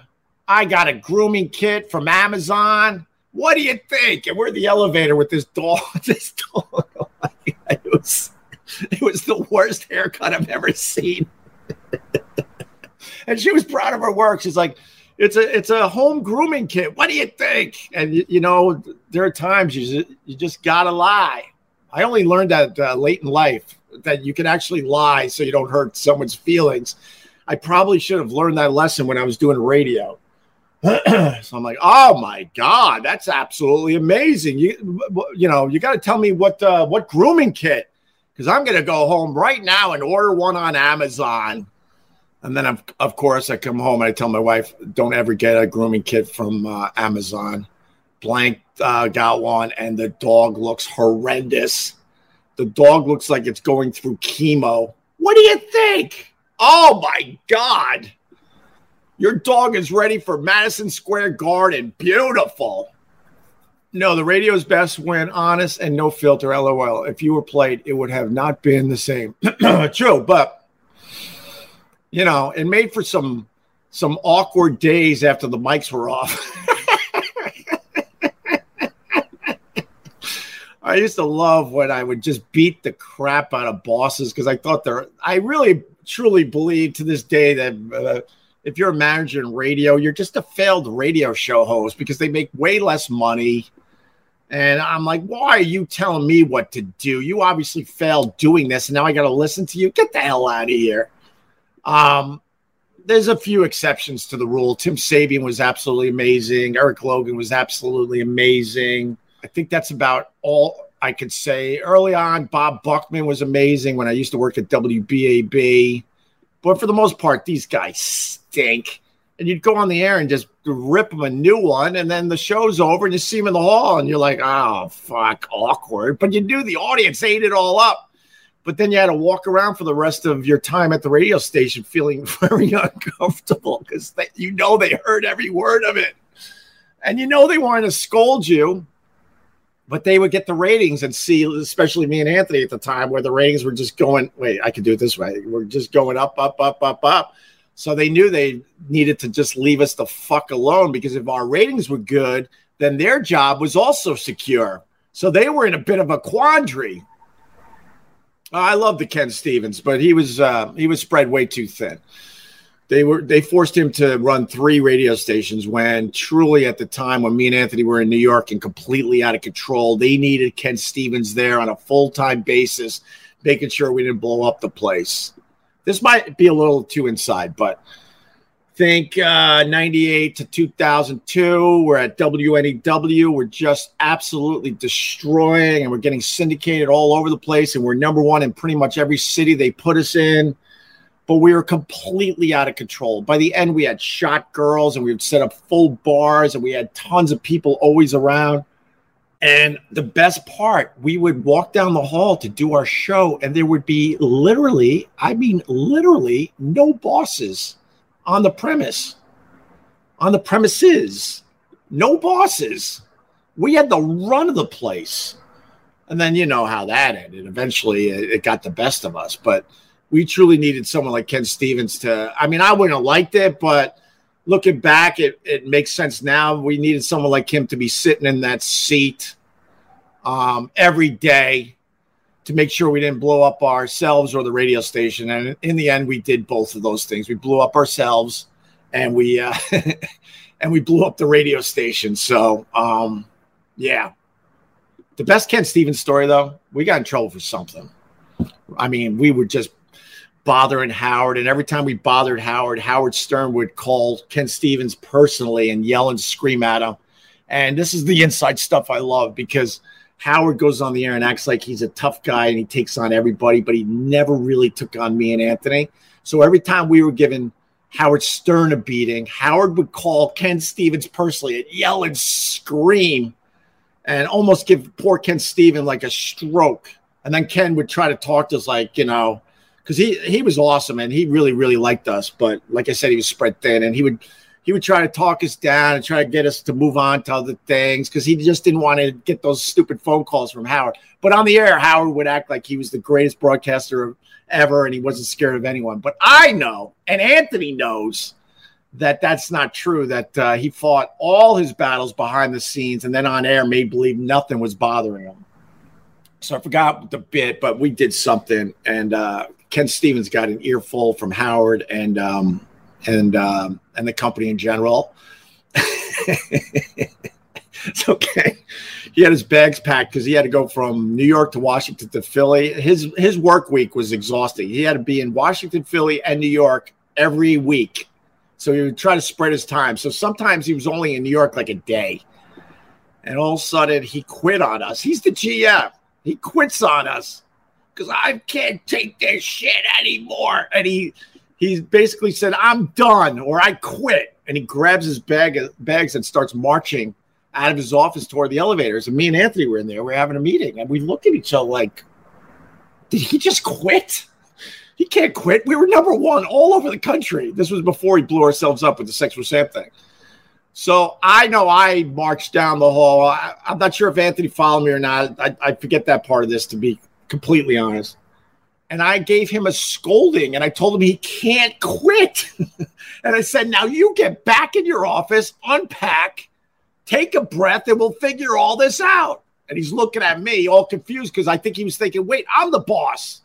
I 0.48 0.64
got 0.64 0.88
a 0.88 0.92
grooming 0.92 1.50
kit 1.50 1.90
from 1.90 2.08
Amazon. 2.08 3.06
What 3.32 3.54
do 3.54 3.62
you 3.62 3.78
think? 3.88 4.26
And 4.26 4.36
we're 4.36 4.48
in 4.48 4.54
the 4.54 4.66
elevator 4.66 5.14
with 5.16 5.30
this 5.30 5.44
dog. 5.44 5.80
This 6.04 6.32
dog. 6.32 6.86
it 7.70 7.80
was 7.84 8.30
it 8.90 9.00
was 9.00 9.24
the 9.24 9.38
worst 9.50 9.84
haircut 9.90 10.32
I've 10.32 10.48
ever 10.48 10.72
seen. 10.72 11.28
and 13.26 13.38
she 13.38 13.52
was 13.52 13.64
proud 13.64 13.94
of 13.94 14.00
her 14.00 14.12
work. 14.12 14.40
She's 14.40 14.56
like, 14.56 14.76
it's 15.20 15.36
a 15.36 15.56
it's 15.56 15.68
a 15.68 15.86
home 15.86 16.22
grooming 16.22 16.66
kit. 16.66 16.96
What 16.96 17.10
do 17.10 17.14
you 17.14 17.26
think? 17.26 17.90
And 17.92 18.14
you, 18.14 18.24
you 18.26 18.40
know, 18.40 18.82
there 19.10 19.22
are 19.22 19.30
times 19.30 19.76
you 19.76 20.02
just, 20.02 20.14
you 20.24 20.34
just 20.34 20.62
gotta 20.62 20.90
lie. 20.90 21.44
I 21.92 22.04
only 22.04 22.24
learned 22.24 22.50
that 22.52 22.78
uh, 22.78 22.94
late 22.94 23.20
in 23.20 23.28
life 23.28 23.78
that 24.02 24.24
you 24.24 24.32
can 24.32 24.46
actually 24.46 24.80
lie 24.80 25.26
so 25.26 25.42
you 25.42 25.52
don't 25.52 25.70
hurt 25.70 25.94
someone's 25.94 26.34
feelings. 26.34 26.96
I 27.46 27.56
probably 27.56 27.98
should 27.98 28.18
have 28.18 28.32
learned 28.32 28.56
that 28.56 28.72
lesson 28.72 29.06
when 29.06 29.18
I 29.18 29.24
was 29.24 29.36
doing 29.36 29.62
radio. 29.62 30.18
so 30.82 30.96
I'm 31.52 31.62
like, 31.62 31.76
oh 31.82 32.18
my 32.18 32.44
god, 32.54 33.02
that's 33.02 33.28
absolutely 33.28 33.96
amazing. 33.96 34.58
You 34.58 35.02
you 35.34 35.48
know, 35.48 35.68
you 35.68 35.80
got 35.80 35.92
to 35.92 35.98
tell 35.98 36.16
me 36.16 36.32
what 36.32 36.62
uh, 36.62 36.86
what 36.86 37.08
grooming 37.08 37.52
kit 37.52 37.90
because 38.32 38.48
I'm 38.48 38.64
gonna 38.64 38.80
go 38.80 39.06
home 39.06 39.34
right 39.34 39.62
now 39.62 39.92
and 39.92 40.02
order 40.02 40.32
one 40.32 40.56
on 40.56 40.74
Amazon. 40.76 41.66
And 42.42 42.56
then 42.56 42.66
of, 42.66 42.82
of 42.98 43.16
course 43.16 43.50
I 43.50 43.56
come 43.56 43.78
home 43.78 44.00
and 44.00 44.08
I 44.08 44.12
tell 44.12 44.28
my 44.28 44.38
wife, 44.38 44.74
don't 44.94 45.14
ever 45.14 45.34
get 45.34 45.60
a 45.60 45.66
grooming 45.66 46.02
kit 46.02 46.28
from 46.28 46.66
uh, 46.66 46.90
Amazon. 46.96 47.66
Blank 48.20 48.60
uh, 48.80 49.08
got 49.08 49.42
one, 49.42 49.72
and 49.72 49.98
the 49.98 50.08
dog 50.08 50.58
looks 50.58 50.86
horrendous. 50.86 51.94
The 52.56 52.66
dog 52.66 53.08
looks 53.08 53.30
like 53.30 53.46
it's 53.46 53.60
going 53.60 53.92
through 53.92 54.18
chemo. 54.18 54.92
What 55.18 55.34
do 55.34 55.40
you 55.40 55.58
think? 55.58 56.34
Oh 56.58 57.00
my 57.02 57.38
God. 57.46 58.12
Your 59.16 59.34
dog 59.34 59.76
is 59.76 59.92
ready 59.92 60.18
for 60.18 60.38
Madison 60.38 60.88
Square 60.88 61.30
Garden. 61.30 61.92
Beautiful. 61.98 62.90
No, 63.92 64.14
the 64.14 64.24
radio 64.24 64.54
is 64.54 64.64
best 64.64 64.98
when 64.98 65.30
honest 65.30 65.80
and 65.80 65.96
no 65.96 66.10
filter. 66.10 66.56
LOL. 66.56 67.04
If 67.04 67.22
you 67.22 67.34
were 67.34 67.42
played, 67.42 67.82
it 67.84 67.92
would 67.92 68.10
have 68.10 68.30
not 68.30 68.62
been 68.62 68.88
the 68.88 68.96
same. 68.96 69.34
True, 69.92 70.22
but 70.22 70.59
you 72.10 72.24
know, 72.24 72.50
it 72.50 72.64
made 72.64 72.92
for 72.92 73.02
some 73.02 73.48
some 73.90 74.18
awkward 74.22 74.78
days 74.78 75.24
after 75.24 75.46
the 75.46 75.58
mics 75.58 75.90
were 75.90 76.10
off. 76.10 76.56
I 80.82 80.96
used 80.96 81.16
to 81.16 81.24
love 81.24 81.72
when 81.72 81.90
I 81.90 82.02
would 82.02 82.22
just 82.22 82.50
beat 82.52 82.82
the 82.82 82.92
crap 82.92 83.52
out 83.52 83.66
of 83.66 83.82
bosses 83.82 84.32
because 84.32 84.46
I 84.46 84.56
thought 84.56 84.82
they're. 84.82 85.06
I 85.24 85.36
really 85.36 85.84
truly 86.06 86.44
believe 86.44 86.94
to 86.94 87.04
this 87.04 87.22
day 87.22 87.54
that 87.54 87.74
uh, 87.94 88.20
if 88.64 88.78
you're 88.78 88.90
a 88.90 88.94
manager 88.94 89.40
in 89.40 89.54
radio, 89.54 89.96
you're 89.96 90.12
just 90.12 90.36
a 90.36 90.42
failed 90.42 90.88
radio 90.88 91.32
show 91.32 91.64
host 91.64 91.98
because 91.98 92.18
they 92.18 92.28
make 92.28 92.50
way 92.56 92.80
less 92.80 93.08
money. 93.08 93.66
And 94.50 94.80
I'm 94.80 95.04
like, 95.04 95.22
why 95.22 95.50
are 95.50 95.60
you 95.60 95.86
telling 95.86 96.26
me 96.26 96.42
what 96.42 96.72
to 96.72 96.82
do? 96.82 97.20
You 97.20 97.42
obviously 97.42 97.84
failed 97.84 98.36
doing 98.36 98.66
this, 98.68 98.88
and 98.88 98.94
now 98.94 99.06
I 99.06 99.12
got 99.12 99.22
to 99.22 99.30
listen 99.30 99.64
to 99.66 99.78
you. 99.78 99.90
Get 99.90 100.12
the 100.12 100.18
hell 100.18 100.48
out 100.48 100.64
of 100.64 100.70
here. 100.70 101.08
Um, 101.84 102.40
there's 103.04 103.28
a 103.28 103.36
few 103.36 103.64
exceptions 103.64 104.26
to 104.28 104.36
the 104.36 104.46
rule. 104.46 104.74
Tim 104.74 104.96
Sabean 104.96 105.42
was 105.42 105.60
absolutely 105.60 106.08
amazing. 106.08 106.76
Eric 106.76 107.02
Logan 107.02 107.36
was 107.36 107.52
absolutely 107.52 108.20
amazing. 108.20 109.16
I 109.42 109.46
think 109.46 109.70
that's 109.70 109.90
about 109.90 110.32
all 110.42 110.86
I 111.02 111.12
could 111.12 111.32
say. 111.32 111.78
Early 111.78 112.14
on, 112.14 112.44
Bob 112.46 112.82
Buchmann 112.82 113.26
was 113.26 113.42
amazing 113.42 113.96
when 113.96 114.06
I 114.06 114.12
used 114.12 114.32
to 114.32 114.38
work 114.38 114.58
at 114.58 114.68
WBAB. 114.68 116.04
But 116.62 116.78
for 116.78 116.86
the 116.86 116.92
most 116.92 117.18
part, 117.18 117.44
these 117.44 117.66
guys 117.66 117.98
stink. 117.98 119.00
And 119.38 119.48
you'd 119.48 119.62
go 119.62 119.76
on 119.76 119.88
the 119.88 120.02
air 120.02 120.18
and 120.18 120.28
just 120.28 120.48
rip 120.66 121.08
them 121.08 121.22
a 121.22 121.30
new 121.30 121.56
one, 121.56 121.96
and 121.96 122.10
then 122.10 122.28
the 122.28 122.36
show's 122.36 122.78
over, 122.78 123.06
and 123.06 123.12
you 123.14 123.18
see 123.18 123.38
them 123.38 123.46
in 123.46 123.54
the 123.54 123.60
hall, 123.60 123.98
and 123.98 124.06
you're 124.06 124.18
like, 124.18 124.38
"Oh, 124.42 124.88
fuck, 124.88 125.48
awkward." 125.50 126.18
But 126.18 126.34
you 126.34 126.42
knew 126.42 126.62
the 126.62 126.76
audience 126.76 127.22
ate 127.22 127.42
it 127.42 127.52
all 127.52 127.80
up. 127.80 128.09
But 128.64 128.76
then 128.76 128.92
you 128.92 128.98
had 128.98 129.06
to 129.06 129.14
walk 129.14 129.46
around 129.46 129.76
for 129.76 129.84
the 129.84 129.94
rest 129.94 130.26
of 130.26 130.46
your 130.46 130.58
time 130.58 130.92
at 130.92 131.02
the 131.02 131.08
radio 131.08 131.38
station 131.38 131.82
feeling 131.82 132.26
very 132.40 132.72
uncomfortable 132.72 133.84
because 133.86 134.14
you 134.34 134.50
know 134.50 134.76
they 134.76 134.98
heard 135.04 135.24
every 135.24 135.50
word 135.50 135.82
of 135.84 135.96
it, 135.96 136.14
and 137.02 137.18
you 137.18 137.26
know 137.26 137.46
they 137.46 137.58
wanted 137.58 137.86
to 137.86 137.90
scold 137.90 138.46
you, 138.46 138.86
but 139.88 140.04
they 140.04 140.18
would 140.18 140.30
get 140.30 140.46
the 140.46 140.54
ratings 140.54 141.02
and 141.02 141.14
see, 141.14 141.44
especially 141.44 142.06
me 142.06 142.20
and 142.20 142.28
Anthony 142.28 142.62
at 142.62 142.70
the 142.70 142.78
time, 142.78 143.10
where 143.10 143.22
the 143.22 143.32
ratings 143.32 143.64
were 143.64 143.72
just 143.72 143.96
going. 143.96 144.30
Wait, 144.36 144.60
I 144.62 144.70
could 144.70 144.84
do 144.84 144.92
it 144.92 144.98
this 144.98 145.16
way. 145.16 145.40
We're 145.40 145.64
just 145.64 145.90
going 145.92 146.18
up, 146.18 146.38
up, 146.38 146.60
up, 146.60 146.82
up, 146.82 147.04
up 147.04 147.34
so 147.80 147.94
they 147.94 148.10
knew 148.10 148.28
they 148.28 148.60
needed 148.90 149.18
to 149.20 149.28
just 149.30 149.56
leave 149.56 149.80
us 149.80 149.94
the 149.94 150.04
fuck 150.04 150.50
alone 150.50 150.92
because 150.92 151.16
if 151.16 151.26
our 151.30 151.46
ratings 151.46 151.88
were 151.88 151.96
good, 151.96 152.46
then 152.76 152.98
their 152.98 153.22
job 153.22 153.58
was 153.58 153.74
also 153.74 154.14
secure. 154.14 154.84
So 155.12 155.30
they 155.30 155.48
were 155.48 155.64
in 155.64 155.72
a 155.72 155.78
bit 155.78 155.98
of 155.98 156.10
a 156.10 156.20
quandary. 156.20 157.02
I 158.52 158.74
love 158.74 158.98
the 158.98 159.06
Ken 159.06 159.30
Stevens, 159.30 159.80
but 159.80 160.00
he 160.00 160.12
was 160.12 160.40
uh, 160.40 160.72
he 160.72 160.86
was 160.86 161.00
spread 161.00 161.30
way 161.30 161.46
too 161.46 161.68
thin. 161.68 161.98
They 162.88 163.04
were 163.04 163.22
they 163.22 163.40
forced 163.40 163.76
him 163.76 163.92
to 163.92 164.16
run 164.16 164.46
three 164.48 164.80
radio 164.80 165.14
stations 165.14 165.68
when 165.68 166.10
truly 166.10 166.66
at 166.66 166.76
the 166.76 166.86
time 166.86 167.22
when 167.22 167.36
me 167.36 167.46
and 167.46 167.54
Anthony 167.54 167.84
were 167.84 168.00
in 168.00 168.08
New 168.08 168.16
York 168.16 168.50
and 168.50 168.60
completely 168.60 169.22
out 169.22 169.36
of 169.36 169.42
control, 169.42 169.96
they 169.96 170.16
needed 170.16 170.56
Ken 170.56 170.76
Stevens 170.76 171.32
there 171.32 171.60
on 171.60 171.68
a 171.68 171.76
full 171.76 172.10
time 172.10 172.42
basis, 172.42 173.02
making 173.44 173.68
sure 173.68 173.92
we 173.92 174.02
didn't 174.02 174.18
blow 174.18 174.42
up 174.42 174.60
the 174.60 174.68
place. 174.68 175.32
This 175.84 176.02
might 176.02 176.36
be 176.36 176.48
a 176.48 176.54
little 176.54 176.82
too 176.82 177.06
inside, 177.06 177.54
but 177.54 177.80
think 178.80 179.18
uh, 179.18 179.62
98 179.64 180.36
to 180.36 180.46
2002. 180.46 181.82
We're 181.82 181.98
at 181.98 182.16
WNEW. 182.16 183.30
We're 183.30 183.44
just 183.44 183.92
absolutely 184.00 184.70
destroying 184.70 185.82
and 185.82 185.90
we're 185.90 185.98
getting 185.98 186.22
syndicated 186.22 186.88
all 186.88 187.12
over 187.12 187.28
the 187.28 187.36
place. 187.36 187.74
And 187.74 187.84
we're 187.84 187.92
number 187.92 188.22
one 188.22 188.42
in 188.42 188.54
pretty 188.54 188.74
much 188.74 188.96
every 188.96 189.18
city 189.18 189.54
they 189.54 189.70
put 189.70 189.98
us 189.98 190.16
in. 190.16 190.56
But 191.26 191.36
we 191.36 191.52
were 191.52 191.62
completely 191.62 192.54
out 192.54 192.68
of 192.68 192.74
control. 192.74 193.20
By 193.20 193.36
the 193.36 193.54
end, 193.54 193.74
we 193.74 193.84
had 193.84 194.00
shot 194.00 194.50
girls 194.54 194.96
and 194.96 195.04
we 195.04 195.12
would 195.12 195.20
set 195.20 195.42
up 195.42 195.52
full 195.52 195.90
bars 195.90 196.54
and 196.54 196.64
we 196.64 196.70
had 196.70 196.94
tons 196.94 197.32
of 197.32 197.42
people 197.42 197.76
always 197.82 198.14
around. 198.14 198.64
And 199.42 199.78
the 199.90 200.02
best 200.02 200.46
part, 200.46 200.94
we 201.02 201.18
would 201.18 201.44
walk 201.44 201.74
down 201.74 201.92
the 201.92 202.00
hall 202.00 202.34
to 202.38 202.48
do 202.48 202.74
our 202.74 202.84
show, 202.84 203.38
and 203.40 203.56
there 203.56 203.64
would 203.64 203.86
be 203.86 204.18
literally, 204.20 205.08
I 205.18 205.32
mean, 205.32 205.62
literally, 205.66 206.52
no 206.58 206.92
bosses 206.92 207.76
on 208.30 208.44
the 208.44 208.50
premise, 208.50 209.16
on 210.20 210.30
the 210.30 210.38
premises, 210.38 211.42
no 211.90 212.16
bosses. 212.16 213.02
We 213.56 213.74
had 213.74 213.90
the 213.90 214.00
run 214.00 214.48
of 214.48 214.54
the 214.54 214.66
place. 214.66 215.34
And 216.06 216.20
then 216.20 216.36
you 216.36 216.46
know 216.46 216.64
how 216.64 216.86
that 216.86 217.16
ended. 217.16 217.46
Eventually, 217.46 218.10
it 218.10 218.44
got 218.44 218.62
the 218.62 218.70
best 218.70 219.04
of 219.04 219.16
us, 219.16 219.34
but 219.34 219.66
we 220.10 220.24
truly 220.24 220.58
needed 220.58 220.86
someone 220.86 221.12
like 221.12 221.26
Ken 221.26 221.44
Stevens 221.44 221.98
to. 221.98 222.32
I 222.38 222.46
mean, 222.46 222.60
I 222.60 222.72
wouldn't 222.72 222.96
have 222.96 223.04
liked 223.04 223.34
it, 223.34 223.58
but 223.58 223.98
looking 224.46 224.78
back, 224.78 225.18
it, 225.18 225.40
it 225.44 225.66
makes 225.66 225.90
sense 225.90 226.22
now. 226.22 226.56
We 226.56 226.78
needed 226.78 227.04
someone 227.04 227.32
like 227.32 227.52
him 227.52 227.66
to 227.66 227.76
be 227.76 227.88
sitting 227.88 228.26
in 228.26 228.40
that 228.42 228.62
seat 228.62 229.34
um, 230.24 230.70
every 230.76 231.10
day 231.10 231.76
to 232.44 232.54
make 232.54 232.70
sure 232.70 232.90
we 232.90 233.00
didn't 233.00 233.20
blow 233.20 233.42
up 233.42 233.62
ourselves 233.62 234.34
or 234.34 234.42
the 234.42 234.52
radio 234.52 234.80
station. 234.80 235.30
And 235.30 235.56
in 235.62 235.76
the 235.76 235.90
end, 235.90 236.08
we 236.08 236.20
did 236.20 236.46
both 236.46 236.74
of 236.74 236.82
those 236.82 237.04
things. 237.04 237.28
We 237.28 237.34
blew 237.34 237.60
up 237.60 237.76
ourselves 237.76 238.46
and 238.92 239.14
we 239.14 239.38
uh, 239.40 239.54
and 240.60 240.72
we 240.72 240.80
blew 240.80 241.04
up 241.04 241.16
the 241.16 241.26
radio 241.26 241.60
station. 241.60 242.16
So 242.16 242.66
um, 242.74 243.26
yeah. 243.76 244.12
The 245.16 245.24
best 245.24 245.50
Ken 245.50 245.64
Stevens 245.64 246.00
story 246.00 246.26
though, 246.26 246.58
we 246.72 246.84
got 246.84 246.98
in 246.98 247.04
trouble 247.04 247.30
for 247.30 247.40
something. 247.40 247.90
I 248.78 248.88
mean, 248.88 249.18
we 249.18 249.32
were 249.32 249.44
just 249.44 249.70
bothering 250.44 250.90
Howard. 250.90 251.38
And 251.38 251.46
every 251.46 251.64
time 251.64 251.84
we 251.84 251.94
bothered 251.94 252.40
Howard, 252.40 252.78
Howard 252.78 253.14
Stern 253.14 253.52
would 253.52 253.76
call 253.76 254.20
Ken 254.28 254.48
Stevens 254.48 254.94
personally 254.94 255.70
and 255.70 255.84
yell 255.84 256.10
and 256.10 256.18
scream 256.18 256.62
at 256.62 256.82
him. 256.82 256.96
And 257.48 257.76
this 257.76 257.94
is 257.94 258.04
the 258.04 258.22
inside 258.22 258.58
stuff 258.58 258.90
I 258.90 258.98
love 258.98 259.34
because 259.34 259.80
Howard 260.20 260.58
goes 260.58 260.82
on 260.82 260.92
the 260.92 261.06
air 261.06 261.14
and 261.14 261.24
acts 261.24 261.46
like 261.46 261.62
he's 261.62 261.80
a 261.80 261.88
tough 261.88 262.22
guy 262.22 262.48
and 262.48 262.58
he 262.58 262.64
takes 262.64 262.98
on 262.98 263.10
everybody, 263.10 263.62
but 263.62 263.74
he 263.74 263.84
never 263.84 264.34
really 264.34 264.68
took 264.68 264.94
on 264.96 265.16
me 265.16 265.32
and 265.32 265.40
Anthony. 265.40 265.88
So 266.24 266.42
every 266.42 266.60
time 266.60 266.90
we 266.90 267.02
were 267.02 267.10
giving 267.10 267.52
Howard 267.88 268.22
Stern 268.22 268.74
a 268.74 268.76
beating, 268.76 269.24
Howard 269.24 269.78
would 269.78 269.92
call 269.92 270.30
Ken 270.32 270.60
Stevens 270.60 271.06
personally 271.06 271.62
and 271.62 271.64
yell 271.72 272.04
and 272.04 272.16
scream 272.16 273.34
and 274.04 274.28
almost 274.28 274.66
give 274.66 274.94
poor 274.98 275.18
Ken 275.18 275.38
Stevens 275.38 275.86
like 275.86 276.02
a 276.02 276.10
stroke. 276.10 276.90
And 277.24 277.32
then 277.32 277.46
Ken 277.46 277.74
would 277.76 277.88
try 277.88 278.08
to 278.08 278.14
talk 278.14 278.50
to 278.50 278.58
us 278.58 278.68
like, 278.68 278.98
you 278.98 279.06
know, 279.06 279.40
because 279.78 279.96
he 279.96 280.18
he 280.18 280.42
was 280.42 280.58
awesome 280.58 281.00
and 281.00 281.10
he 281.10 281.26
really 281.26 281.54
really 281.54 281.76
liked 281.76 282.08
us. 282.08 282.28
But 282.28 282.60
like 282.68 282.90
I 282.90 282.92
said, 282.92 283.08
he 283.08 283.16
was 283.16 283.26
spread 283.26 283.58
thin, 283.62 283.84
and 283.84 283.94
he 283.94 284.02
would 284.02 284.18
he 284.62 284.72
would 284.72 284.82
try 284.82 285.00
to 285.00 285.08
talk 285.08 285.42
us 285.42 285.56
down 285.56 285.96
and 285.96 286.04
try 286.04 286.22
to 286.22 286.30
get 286.30 286.46
us 286.46 286.60
to 286.62 286.72
move 286.72 286.96
on 286.96 287.22
to 287.24 287.34
other 287.34 287.54
things 287.66 288.08
because 288.08 288.24
he 288.24 288.36
just 288.36 288.62
didn't 288.62 288.80
want 288.80 289.00
to 289.00 289.12
get 289.12 289.42
those 289.42 289.62
stupid 289.62 290.00
phone 290.00 290.24
calls 290.24 290.52
from 290.52 290.64
Howard. 290.64 290.98
But 291.20 291.32
on 291.32 291.44
the 291.44 291.58
air, 291.58 291.78
Howard 291.78 292.14
would 292.14 292.26
act 292.26 292.50
like 292.50 292.66
he 292.66 292.76
was 292.76 292.90
the 292.90 292.98
greatest 292.98 293.40
broadcaster 293.40 294.16
ever 294.48 294.84
and 294.84 294.94
he 294.94 295.00
wasn't 295.00 295.26
scared 295.26 295.56
of 295.56 295.64
anyone. 295.64 295.98
But 295.98 296.16
I 296.20 296.52
know, 296.52 296.92
and 297.06 297.20
Anthony 297.20 297.72
knows 297.72 298.34
that 298.94 299.20
that's 299.20 299.50
not 299.50 299.72
true. 299.72 300.06
That 300.06 300.36
uh, 300.36 300.54
he 300.54 300.68
fought 300.68 301.14
all 301.18 301.56
his 301.56 301.72
battles 301.72 302.12
behind 302.12 302.52
the 302.52 302.60
scenes 302.60 303.04
and 303.04 303.14
then 303.14 303.26
on 303.26 303.46
air 303.46 303.64
made 303.64 303.90
believe 303.90 304.18
nothing 304.18 304.58
was 304.58 304.74
bothering 304.74 305.24
him. 305.24 305.44
So 306.40 306.56
I 306.56 306.60
forgot 306.60 307.10
the 307.10 307.18
bit, 307.18 307.60
but 307.60 307.78
we 307.78 307.90
did 307.90 308.14
something, 308.14 308.72
and 308.86 309.12
uh, 309.12 309.48
Ken 309.68 309.86
Stevens 309.86 310.30
got 310.30 310.48
an 310.48 310.58
earful 310.64 311.12
from 311.12 311.30
Howard 311.30 311.84
and 311.90 312.18
um, 312.18 312.66
and 313.06 313.36
um, 313.36 313.80
and 313.96 314.06
the 314.06 314.12
company 314.12 314.48
in 314.48 314.58
general. 314.58 315.14
it's 315.74 318.08
okay. 318.08 318.58
He 319.12 319.22
had 319.22 319.32
his 319.32 319.42
bags 319.42 319.80
packed 319.80 320.12
because 320.12 320.24
he 320.24 320.32
had 320.32 320.42
to 320.42 320.48
go 320.48 320.68
from 320.68 321.16
New 321.16 321.24
York 321.24 321.52
to 321.52 321.60
Washington 321.60 322.08
to 322.10 322.22
Philly. 322.22 322.72
His 322.72 323.08
his 323.16 323.38
work 323.38 323.70
week 323.70 323.94
was 323.94 324.12
exhausting. 324.12 324.68
He 324.68 324.82
had 324.82 324.94
to 324.94 324.98
be 324.98 325.20
in 325.20 325.34
Washington, 325.34 325.84
Philly, 325.84 326.22
and 326.24 326.40
New 326.40 326.48
York 326.48 326.92
every 327.16 327.56
week. 327.56 328.08
So 328.56 328.72
he 328.72 328.82
would 328.82 328.98
try 328.98 329.14
to 329.14 329.20
spread 329.20 329.52
his 329.52 329.64
time. 329.64 329.96
So 329.96 330.10
sometimes 330.10 330.66
he 330.66 330.74
was 330.74 330.86
only 330.86 331.16
in 331.16 331.22
New 331.22 331.30
York 331.30 331.56
like 331.56 331.70
a 331.70 331.74
day. 331.74 332.20
And 333.24 333.38
all 333.38 333.54
of 333.54 333.60
a 333.60 333.62
sudden 333.62 334.02
he 334.02 334.22
quit 334.22 334.60
on 334.60 334.82
us. 334.82 335.00
He's 335.00 335.22
the 335.22 335.30
GM. 335.30 335.92
He 336.24 336.36
quits 336.36 336.82
on 336.82 337.08
us 337.08 337.42
because 337.94 338.12
I 338.14 338.38
can't 338.46 338.86
take 338.86 339.18
this 339.18 339.42
shit 339.42 339.84
anymore. 339.98 340.68
And 340.74 340.86
he 340.86 341.14
he 341.60 341.82
basically 341.82 342.32
said, 342.32 342.54
I'm 342.54 342.86
done 342.96 343.38
or 343.38 343.60
I 343.60 343.74
quit. 343.74 344.36
And 344.48 344.56
he 344.56 344.64
grabs 344.64 345.06
his 345.06 345.20
bag 345.20 345.58
bags 345.78 346.16
and 346.16 346.24
starts 346.24 346.54
marching 346.54 347.14
out 347.54 347.70
of 347.70 347.76
his 347.76 347.92
office 347.92 348.26
toward 348.26 348.50
the 348.50 348.58
elevators. 348.58 349.06
And 349.06 349.16
me 349.16 349.28
and 349.28 349.36
Anthony 349.36 349.66
were 349.66 349.78
in 349.78 349.86
there. 349.86 350.02
We 350.02 350.14
are 350.14 350.16
having 350.16 350.36
a 350.36 350.40
meeting. 350.40 350.80
And 350.80 350.88
we 350.88 350.98
look 350.98 351.26
at 351.26 351.34
each 351.34 351.52
other 351.52 351.68
like, 351.68 352.04
did 353.10 353.20
he 353.20 353.38
just 353.38 353.62
quit? 353.62 354.26
He 354.96 355.04
can't 355.04 355.34
quit. 355.34 355.62
We 355.66 355.76
were 355.76 355.86
number 355.86 356.14
one 356.14 356.44
all 356.46 356.74
over 356.74 356.90
the 356.90 356.98
country. 356.98 357.52
This 357.52 357.70
was 357.70 357.82
before 357.82 358.16
he 358.16 358.22
blew 358.22 358.42
ourselves 358.42 358.82
up 358.82 358.98
with 358.98 359.06
the 359.06 359.12
sexual 359.12 359.44
Sam 359.44 359.68
thing. 359.68 359.90
So 360.72 361.18
I 361.22 361.46
know 361.46 361.68
I 361.68 362.04
marched 362.04 362.52
down 362.52 362.78
the 362.78 362.90
hall. 362.90 363.26
I, 363.26 363.54
am 363.66 363.78
not 363.78 363.94
sure 363.94 364.08
if 364.08 364.16
Anthony 364.16 364.48
followed 364.48 364.84
me 364.84 364.92
or 364.92 364.98
not. 364.98 365.38
I, 365.38 365.56
I 365.60 365.74
forget 365.74 366.06
that 366.06 366.26
part 366.26 366.44
of 366.44 366.50
this, 366.50 366.66
to 366.68 366.76
be 366.76 366.98
completely 367.28 367.76
honest. 367.76 368.16
And 368.90 369.00
I 369.00 369.18
gave 369.18 369.48
him 369.48 369.66
a 369.66 369.72
scolding 369.72 370.56
and 370.56 370.64
I 370.64 370.68
told 370.68 370.96
him 370.96 371.00
he 371.00 371.16
can't 371.16 371.78
quit. 371.78 372.50
and 372.58 373.36
I 373.36 373.40
said, 373.40 373.68
now 373.68 373.84
you 373.84 374.12
get 374.16 374.44
back 374.44 374.74
in 374.74 374.84
your 374.84 375.06
office, 375.06 375.54
unpack, 375.64 376.48
take 377.06 377.36
a 377.36 377.40
breath, 377.40 377.86
and 377.86 378.00
we'll 378.00 378.12
figure 378.12 378.56
all 378.56 378.76
this 378.76 379.00
out. 379.00 379.42
And 379.68 379.78
he's 379.78 379.92
looking 379.92 380.22
at 380.22 380.42
me 380.42 380.66
all 380.66 380.84
confused 380.84 381.32
because 381.32 381.46
I 381.46 381.56
think 381.56 381.76
he 381.76 381.84
was 381.84 381.96
thinking, 381.96 382.26
wait, 382.26 382.44
I'm 382.54 382.72
the 382.72 382.80
boss. 382.80 383.42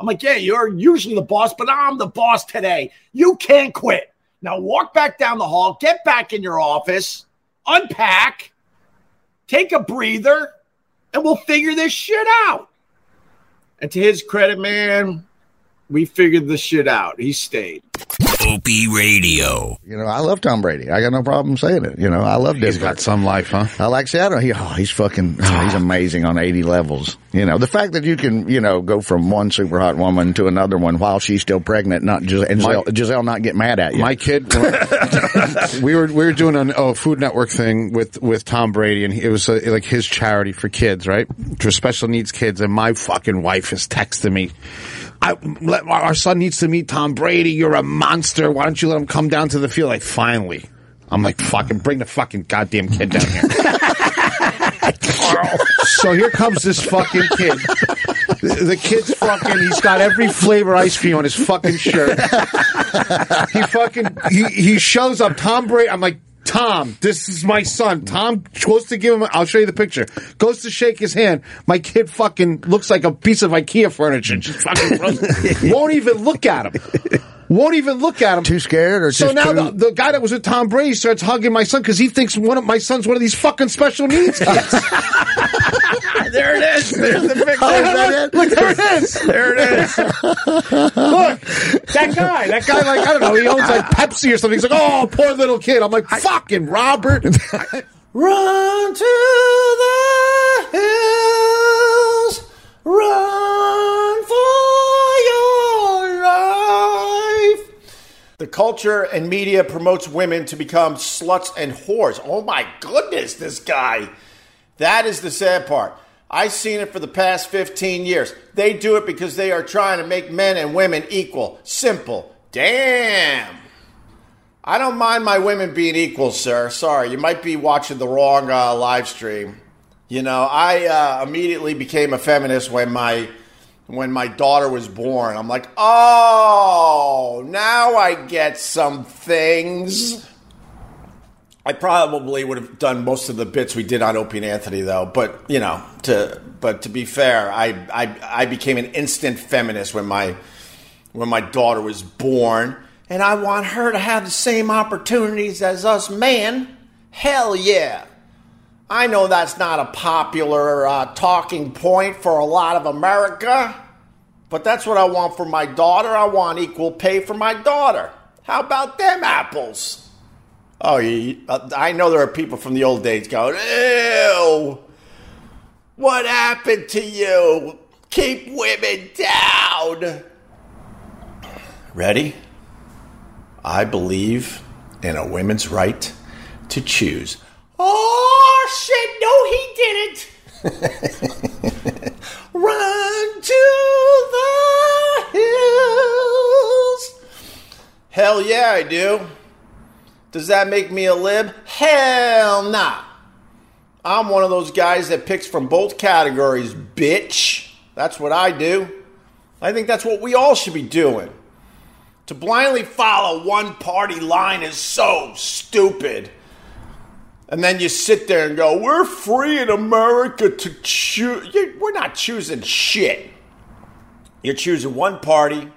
I'm 0.00 0.06
like, 0.06 0.22
yeah, 0.22 0.36
you're 0.36 0.68
usually 0.68 1.14
the 1.14 1.22
boss, 1.22 1.54
but 1.54 1.68
I'm 1.70 1.96
the 1.96 2.06
boss 2.06 2.44
today. 2.44 2.90
You 3.12 3.36
can't 3.36 3.72
quit. 3.72 4.12
Now 4.42 4.58
walk 4.58 4.94
back 4.94 5.18
down 5.18 5.38
the 5.38 5.46
hall, 5.46 5.76
get 5.80 6.02
back 6.04 6.32
in 6.32 6.42
your 6.42 6.58
office, 6.58 7.26
unpack, 7.66 8.52
take 9.46 9.72
a 9.72 9.80
breather, 9.80 10.52
and 11.12 11.22
we'll 11.22 11.36
figure 11.36 11.74
this 11.74 11.92
shit 11.92 12.26
out. 12.46 12.69
And 13.80 13.90
to 13.90 14.00
his 14.00 14.22
credit, 14.22 14.58
man, 14.58 15.26
we 15.90 16.04
figured 16.04 16.46
the 16.46 16.56
shit 16.56 16.88
out. 16.88 17.20
He 17.20 17.32
stayed. 17.32 17.82
Opie 18.46 18.88
Radio. 18.88 19.78
You 19.84 19.96
know, 19.96 20.06
I 20.06 20.20
love 20.20 20.40
Tom 20.40 20.62
Brady. 20.62 20.90
I 20.90 21.00
got 21.00 21.12
no 21.12 21.22
problem 21.22 21.56
saying 21.56 21.84
it. 21.84 21.98
You 21.98 22.08
know, 22.08 22.20
I 22.20 22.36
love 22.36 22.56
He's 22.56 22.78
got 22.78 22.98
some 22.98 23.24
life, 23.24 23.48
huh? 23.48 23.66
I 23.78 23.86
like 23.86 24.08
Seattle. 24.08 24.38
He, 24.38 24.52
oh, 24.52 24.74
he's 24.76 24.90
fucking, 24.90 25.36
oh, 25.40 25.60
he's 25.64 25.74
amazing 25.74 26.24
on 26.24 26.38
80 26.38 26.62
levels. 26.62 27.18
You 27.32 27.44
know, 27.44 27.58
the 27.58 27.66
fact 27.66 27.92
that 27.92 28.04
you 28.04 28.16
can, 28.16 28.48
you 28.48 28.60
know, 28.60 28.80
go 28.80 29.00
from 29.00 29.30
one 29.30 29.50
super 29.50 29.78
hot 29.78 29.96
woman 29.96 30.32
to 30.34 30.46
another 30.46 30.78
one 30.78 30.98
while 30.98 31.18
she's 31.18 31.42
still 31.42 31.60
pregnant, 31.60 32.02
not 32.02 32.22
Gisele, 32.22 32.46
and 32.48 32.60
Gisele, 32.60 32.84
Gisele 32.84 33.22
not 33.22 33.42
get 33.42 33.54
mad 33.54 33.78
at 33.78 33.94
you. 33.94 34.00
My 34.00 34.16
kid, 34.16 34.52
we 35.82 35.94
were 35.94 36.06
we 36.06 36.24
were 36.24 36.32
doing 36.32 36.56
a 36.56 36.74
oh, 36.74 36.94
Food 36.94 37.20
Network 37.20 37.50
thing 37.50 37.92
with 37.92 38.20
with 38.22 38.44
Tom 38.44 38.72
Brady, 38.72 39.04
and 39.04 39.14
it 39.14 39.28
was 39.28 39.48
uh 39.48 39.60
like 39.66 39.84
his 39.84 40.06
charity 40.06 40.52
for 40.52 40.68
kids, 40.68 41.06
right, 41.06 41.26
for 41.60 41.70
special 41.70 42.08
needs 42.08 42.32
kids. 42.32 42.60
And 42.60 42.72
my 42.72 42.94
fucking 42.94 43.42
wife 43.42 43.72
is 43.72 43.86
texting 43.86 44.32
me. 44.32 44.50
I, 45.22 45.36
let, 45.60 45.86
our 45.86 46.14
son 46.14 46.38
needs 46.38 46.58
to 46.58 46.68
meet 46.68 46.88
Tom 46.88 47.14
Brady. 47.14 47.50
You're 47.50 47.74
a 47.74 47.82
monster. 47.82 48.50
Why 48.50 48.64
don't 48.64 48.80
you 48.80 48.88
let 48.88 48.96
him 48.96 49.06
come 49.06 49.28
down 49.28 49.50
to 49.50 49.58
the 49.58 49.68
field? 49.68 49.88
Like, 49.88 50.02
finally. 50.02 50.64
I'm 51.10 51.22
like, 51.22 51.40
fucking 51.40 51.78
bring 51.78 51.98
the 51.98 52.06
fucking 52.06 52.44
goddamn 52.44 52.88
kid 52.88 53.10
down 53.10 53.26
here. 53.26 53.42
so 55.84 56.12
here 56.12 56.30
comes 56.30 56.62
this 56.62 56.80
fucking 56.82 57.24
kid. 57.36 57.58
The, 58.40 58.64
the 58.64 58.76
kid's 58.76 59.12
fucking. 59.14 59.58
He's 59.58 59.80
got 59.80 60.00
every 60.00 60.28
flavor 60.28 60.74
ice 60.76 60.96
cream 60.98 61.16
on 61.16 61.24
his 61.24 61.34
fucking 61.34 61.76
shirt. 61.76 62.18
he 63.52 63.62
fucking. 63.62 64.16
He 64.30 64.44
he 64.44 64.78
shows 64.78 65.20
up. 65.20 65.36
Tom 65.36 65.66
Brady. 65.66 65.90
I'm 65.90 66.00
like. 66.00 66.18
Tom, 66.50 66.96
this 67.00 67.28
is 67.28 67.44
my 67.44 67.62
son. 67.62 68.04
Tom 68.04 68.42
goes 68.66 68.86
to 68.86 68.96
give 68.96 69.14
him. 69.14 69.28
I'll 69.30 69.44
show 69.44 69.58
you 69.58 69.66
the 69.66 69.72
picture. 69.72 70.06
Goes 70.38 70.62
to 70.62 70.70
shake 70.70 70.98
his 70.98 71.14
hand. 71.14 71.42
My 71.68 71.78
kid 71.78 72.10
fucking 72.10 72.62
looks 72.62 72.90
like 72.90 73.04
a 73.04 73.12
piece 73.12 73.42
of 73.42 73.52
IKEA 73.52 73.92
furniture. 73.92 74.36
Just 74.36 74.58
fucking 74.58 75.70
won't 75.70 75.94
even 75.94 76.24
look 76.24 76.46
at 76.46 76.66
him. 76.66 77.22
Won't 77.50 77.74
even 77.74 77.98
look 77.98 78.22
at 78.22 78.38
him. 78.38 78.44
too 78.44 78.60
scared 78.60 79.02
or 79.02 79.10
So 79.10 79.32
now 79.32 79.52
the, 79.52 79.72
the 79.72 79.90
guy 79.90 80.12
that 80.12 80.22
was 80.22 80.30
with 80.30 80.44
Tom 80.44 80.68
Brady 80.68 80.94
starts 80.94 81.20
hugging 81.20 81.52
my 81.52 81.64
son 81.64 81.82
because 81.82 81.98
he 81.98 82.08
thinks 82.08 82.38
one 82.38 82.56
of 82.56 82.64
my 82.64 82.78
son's 82.78 83.08
one 83.08 83.16
of 83.16 83.20
these 83.20 83.34
fucking 83.34 83.68
special 83.68 84.06
needs 84.06 84.38
kids. 84.38 84.74
There 86.32 86.56
it 86.56 86.62
is. 86.78 86.90
There's 86.92 87.22
the 87.22 87.34
picture. 87.34 87.58
Oh, 87.60 87.74
is 87.74 87.82
that 87.82 88.12
it? 88.12 88.34
Look, 88.34 88.50
there 88.50 88.70
it 88.70 89.02
is. 89.02 89.14
There 89.26 89.54
it 89.56 89.78
is. 89.80 89.98
Look, 90.22 91.40
that 91.86 92.12
guy, 92.14 92.46
that 92.46 92.66
guy, 92.66 92.80
like 92.82 93.06
I 93.08 93.12
don't 93.12 93.20
know, 93.20 93.34
he 93.34 93.48
owns 93.48 93.62
like 93.62 93.86
Pepsi 93.86 94.32
or 94.32 94.38
something. 94.38 94.56
He's 94.56 94.62
like, 94.62 94.72
oh, 94.72 95.08
poor 95.10 95.32
little 95.32 95.58
kid. 95.58 95.82
I'm 95.82 95.90
like, 95.90 96.06
fucking 96.06 96.66
Robert. 96.66 97.24
Run 98.12 98.94
to 98.94 99.04
culture 108.60 109.04
and 109.04 109.30
media 109.30 109.64
promotes 109.64 110.06
women 110.06 110.44
to 110.44 110.54
become 110.54 110.96
sluts 110.96 111.50
and 111.56 111.72
whores. 111.72 112.20
Oh 112.22 112.42
my 112.42 112.66
goodness, 112.80 113.32
this 113.36 113.58
guy. 113.58 114.10
That 114.76 115.06
is 115.06 115.22
the 115.22 115.30
sad 115.30 115.66
part. 115.66 115.94
I've 116.30 116.52
seen 116.52 116.80
it 116.80 116.92
for 116.92 116.98
the 116.98 117.08
past 117.08 117.48
15 117.48 118.04
years. 118.04 118.34
They 118.52 118.74
do 118.74 118.96
it 118.96 119.06
because 119.06 119.34
they 119.34 119.50
are 119.50 119.62
trying 119.62 119.96
to 119.96 120.06
make 120.06 120.30
men 120.30 120.58
and 120.58 120.74
women 120.74 121.04
equal. 121.08 121.58
Simple. 121.62 122.36
Damn. 122.52 123.56
I 124.62 124.76
don't 124.76 124.98
mind 124.98 125.24
my 125.24 125.38
women 125.38 125.72
being 125.72 125.96
equal, 125.96 126.30
sir. 126.30 126.68
Sorry, 126.68 127.10
you 127.10 127.16
might 127.16 127.42
be 127.42 127.56
watching 127.56 127.96
the 127.96 128.08
wrong 128.08 128.50
uh, 128.50 128.74
live 128.74 129.08
stream. 129.08 129.58
You 130.08 130.20
know, 130.20 130.42
I 130.42 130.84
uh, 130.84 131.24
immediately 131.26 131.72
became 131.72 132.12
a 132.12 132.18
feminist 132.18 132.70
when 132.70 132.92
my 132.92 133.30
when 133.90 134.12
my 134.12 134.28
daughter 134.28 134.68
was 134.68 134.88
born. 134.88 135.36
I'm 135.36 135.48
like, 135.48 135.68
oh, 135.76 137.44
now 137.46 137.96
I 137.96 138.26
get 138.26 138.58
some 138.58 139.04
things. 139.04 140.26
I 141.66 141.72
probably 141.74 142.42
would 142.42 142.56
have 142.56 142.78
done 142.78 143.04
most 143.04 143.28
of 143.28 143.36
the 143.36 143.44
bits 143.44 143.76
we 143.76 143.82
did 143.82 144.00
on 144.00 144.16
Opie 144.16 144.38
and 144.38 144.46
Anthony, 144.46 144.80
though. 144.80 145.06
But 145.06 145.44
you 145.48 145.60
know, 145.60 145.84
to 146.04 146.40
but 146.60 146.82
to 146.82 146.88
be 146.88 147.04
fair, 147.04 147.52
I 147.52 147.68
I, 147.92 148.42
I 148.42 148.46
became 148.46 148.78
an 148.78 148.86
instant 148.86 149.38
feminist 149.38 149.92
when 149.92 150.06
my 150.06 150.36
when 151.12 151.28
my 151.28 151.40
daughter 151.40 151.80
was 151.80 152.02
born, 152.02 152.76
and 153.08 153.22
I 153.22 153.34
want 153.34 153.66
her 153.66 153.92
to 153.92 153.98
have 153.98 154.24
the 154.24 154.30
same 154.30 154.70
opportunities 154.70 155.60
as 155.60 155.84
us 155.84 156.08
men. 156.08 156.76
Hell 157.10 157.54
yeah. 157.54 158.06
I 158.92 159.06
know 159.06 159.28
that's 159.28 159.56
not 159.56 159.78
a 159.78 159.84
popular 159.84 160.84
uh, 160.84 161.14
talking 161.14 161.70
point 161.70 162.16
for 162.16 162.40
a 162.40 162.44
lot 162.44 162.74
of 162.74 162.86
America, 162.86 163.72
but 164.48 164.64
that's 164.64 164.84
what 164.84 164.96
I 164.98 165.04
want 165.04 165.36
for 165.36 165.46
my 165.46 165.64
daughter. 165.64 166.08
I 166.08 166.24
want 166.24 166.58
equal 166.58 166.90
pay 166.90 167.20
for 167.20 167.34
my 167.34 167.54
daughter. 167.54 168.10
How 168.42 168.58
about 168.58 168.98
them 168.98 169.22
apples? 169.22 170.08
Oh, 170.80 170.98
uh, 170.98 171.68
I 171.76 171.92
know 171.92 172.10
there 172.10 172.20
are 172.20 172.26
people 172.26 172.56
from 172.56 172.74
the 172.74 172.82
old 172.82 173.04
days 173.04 173.28
going, 173.28 173.54
ew, 173.54 174.80
what 175.94 176.26
happened 176.26 176.88
to 176.88 177.04
you? 177.04 177.78
Keep 178.10 178.48
women 178.48 179.10
down. 179.14 180.24
Ready? 181.94 182.34
I 183.64 183.84
believe 183.84 184.62
in 185.00 185.14
a 185.14 185.24
woman's 185.24 185.68
right 185.68 186.12
to 186.70 186.80
choose. 186.80 187.36
Oh, 187.82 188.68
shit, 188.78 189.10
no, 189.22 189.44
he 189.50 189.60
didn't. 189.74 190.28
Run 192.52 193.40
to 193.40 193.62
the 194.32 195.38
hills. 195.38 197.02
Hell 198.10 198.42
yeah, 198.42 198.72
I 198.74 198.82
do. 198.82 199.20
Does 200.30 200.48
that 200.48 200.68
make 200.68 200.92
me 200.92 201.06
a 201.06 201.14
lib? 201.14 201.54
Hell 201.64 202.64
nah. 202.64 203.02
I'm 204.04 204.28
one 204.28 204.44
of 204.44 204.50
those 204.50 204.70
guys 204.70 205.08
that 205.08 205.24
picks 205.24 205.46
from 205.46 205.66
both 205.66 205.96
categories, 205.96 206.74
bitch. 206.74 207.72
That's 207.94 208.20
what 208.20 208.32
I 208.32 208.50
do. 208.50 208.90
I 209.62 209.72
think 209.72 209.86
that's 209.86 210.04
what 210.04 210.20
we 210.20 210.34
all 210.34 210.54
should 210.54 210.74
be 210.74 210.82
doing. 210.82 211.32
To 212.26 212.34
blindly 212.34 212.82
follow 212.82 213.42
one 213.46 213.74
party 213.76 214.20
line 214.20 214.62
is 214.62 214.76
so 214.76 215.32
stupid. 215.34 216.30
And 217.50 217.64
then 217.64 217.80
you 217.80 217.88
sit 217.88 218.28
there 218.28 218.46
and 218.46 218.56
go, 218.56 218.80
We're 218.80 219.04
free 219.04 219.58
in 219.58 219.68
America 219.68 220.48
to 220.48 220.74
choose. 220.82 221.54
We're 221.78 221.92
not 221.92 222.14
choosing 222.14 222.62
shit. 222.62 223.30
You're 224.42 224.54
choosing 224.54 224.94
one 224.94 225.18
party, 225.18 225.70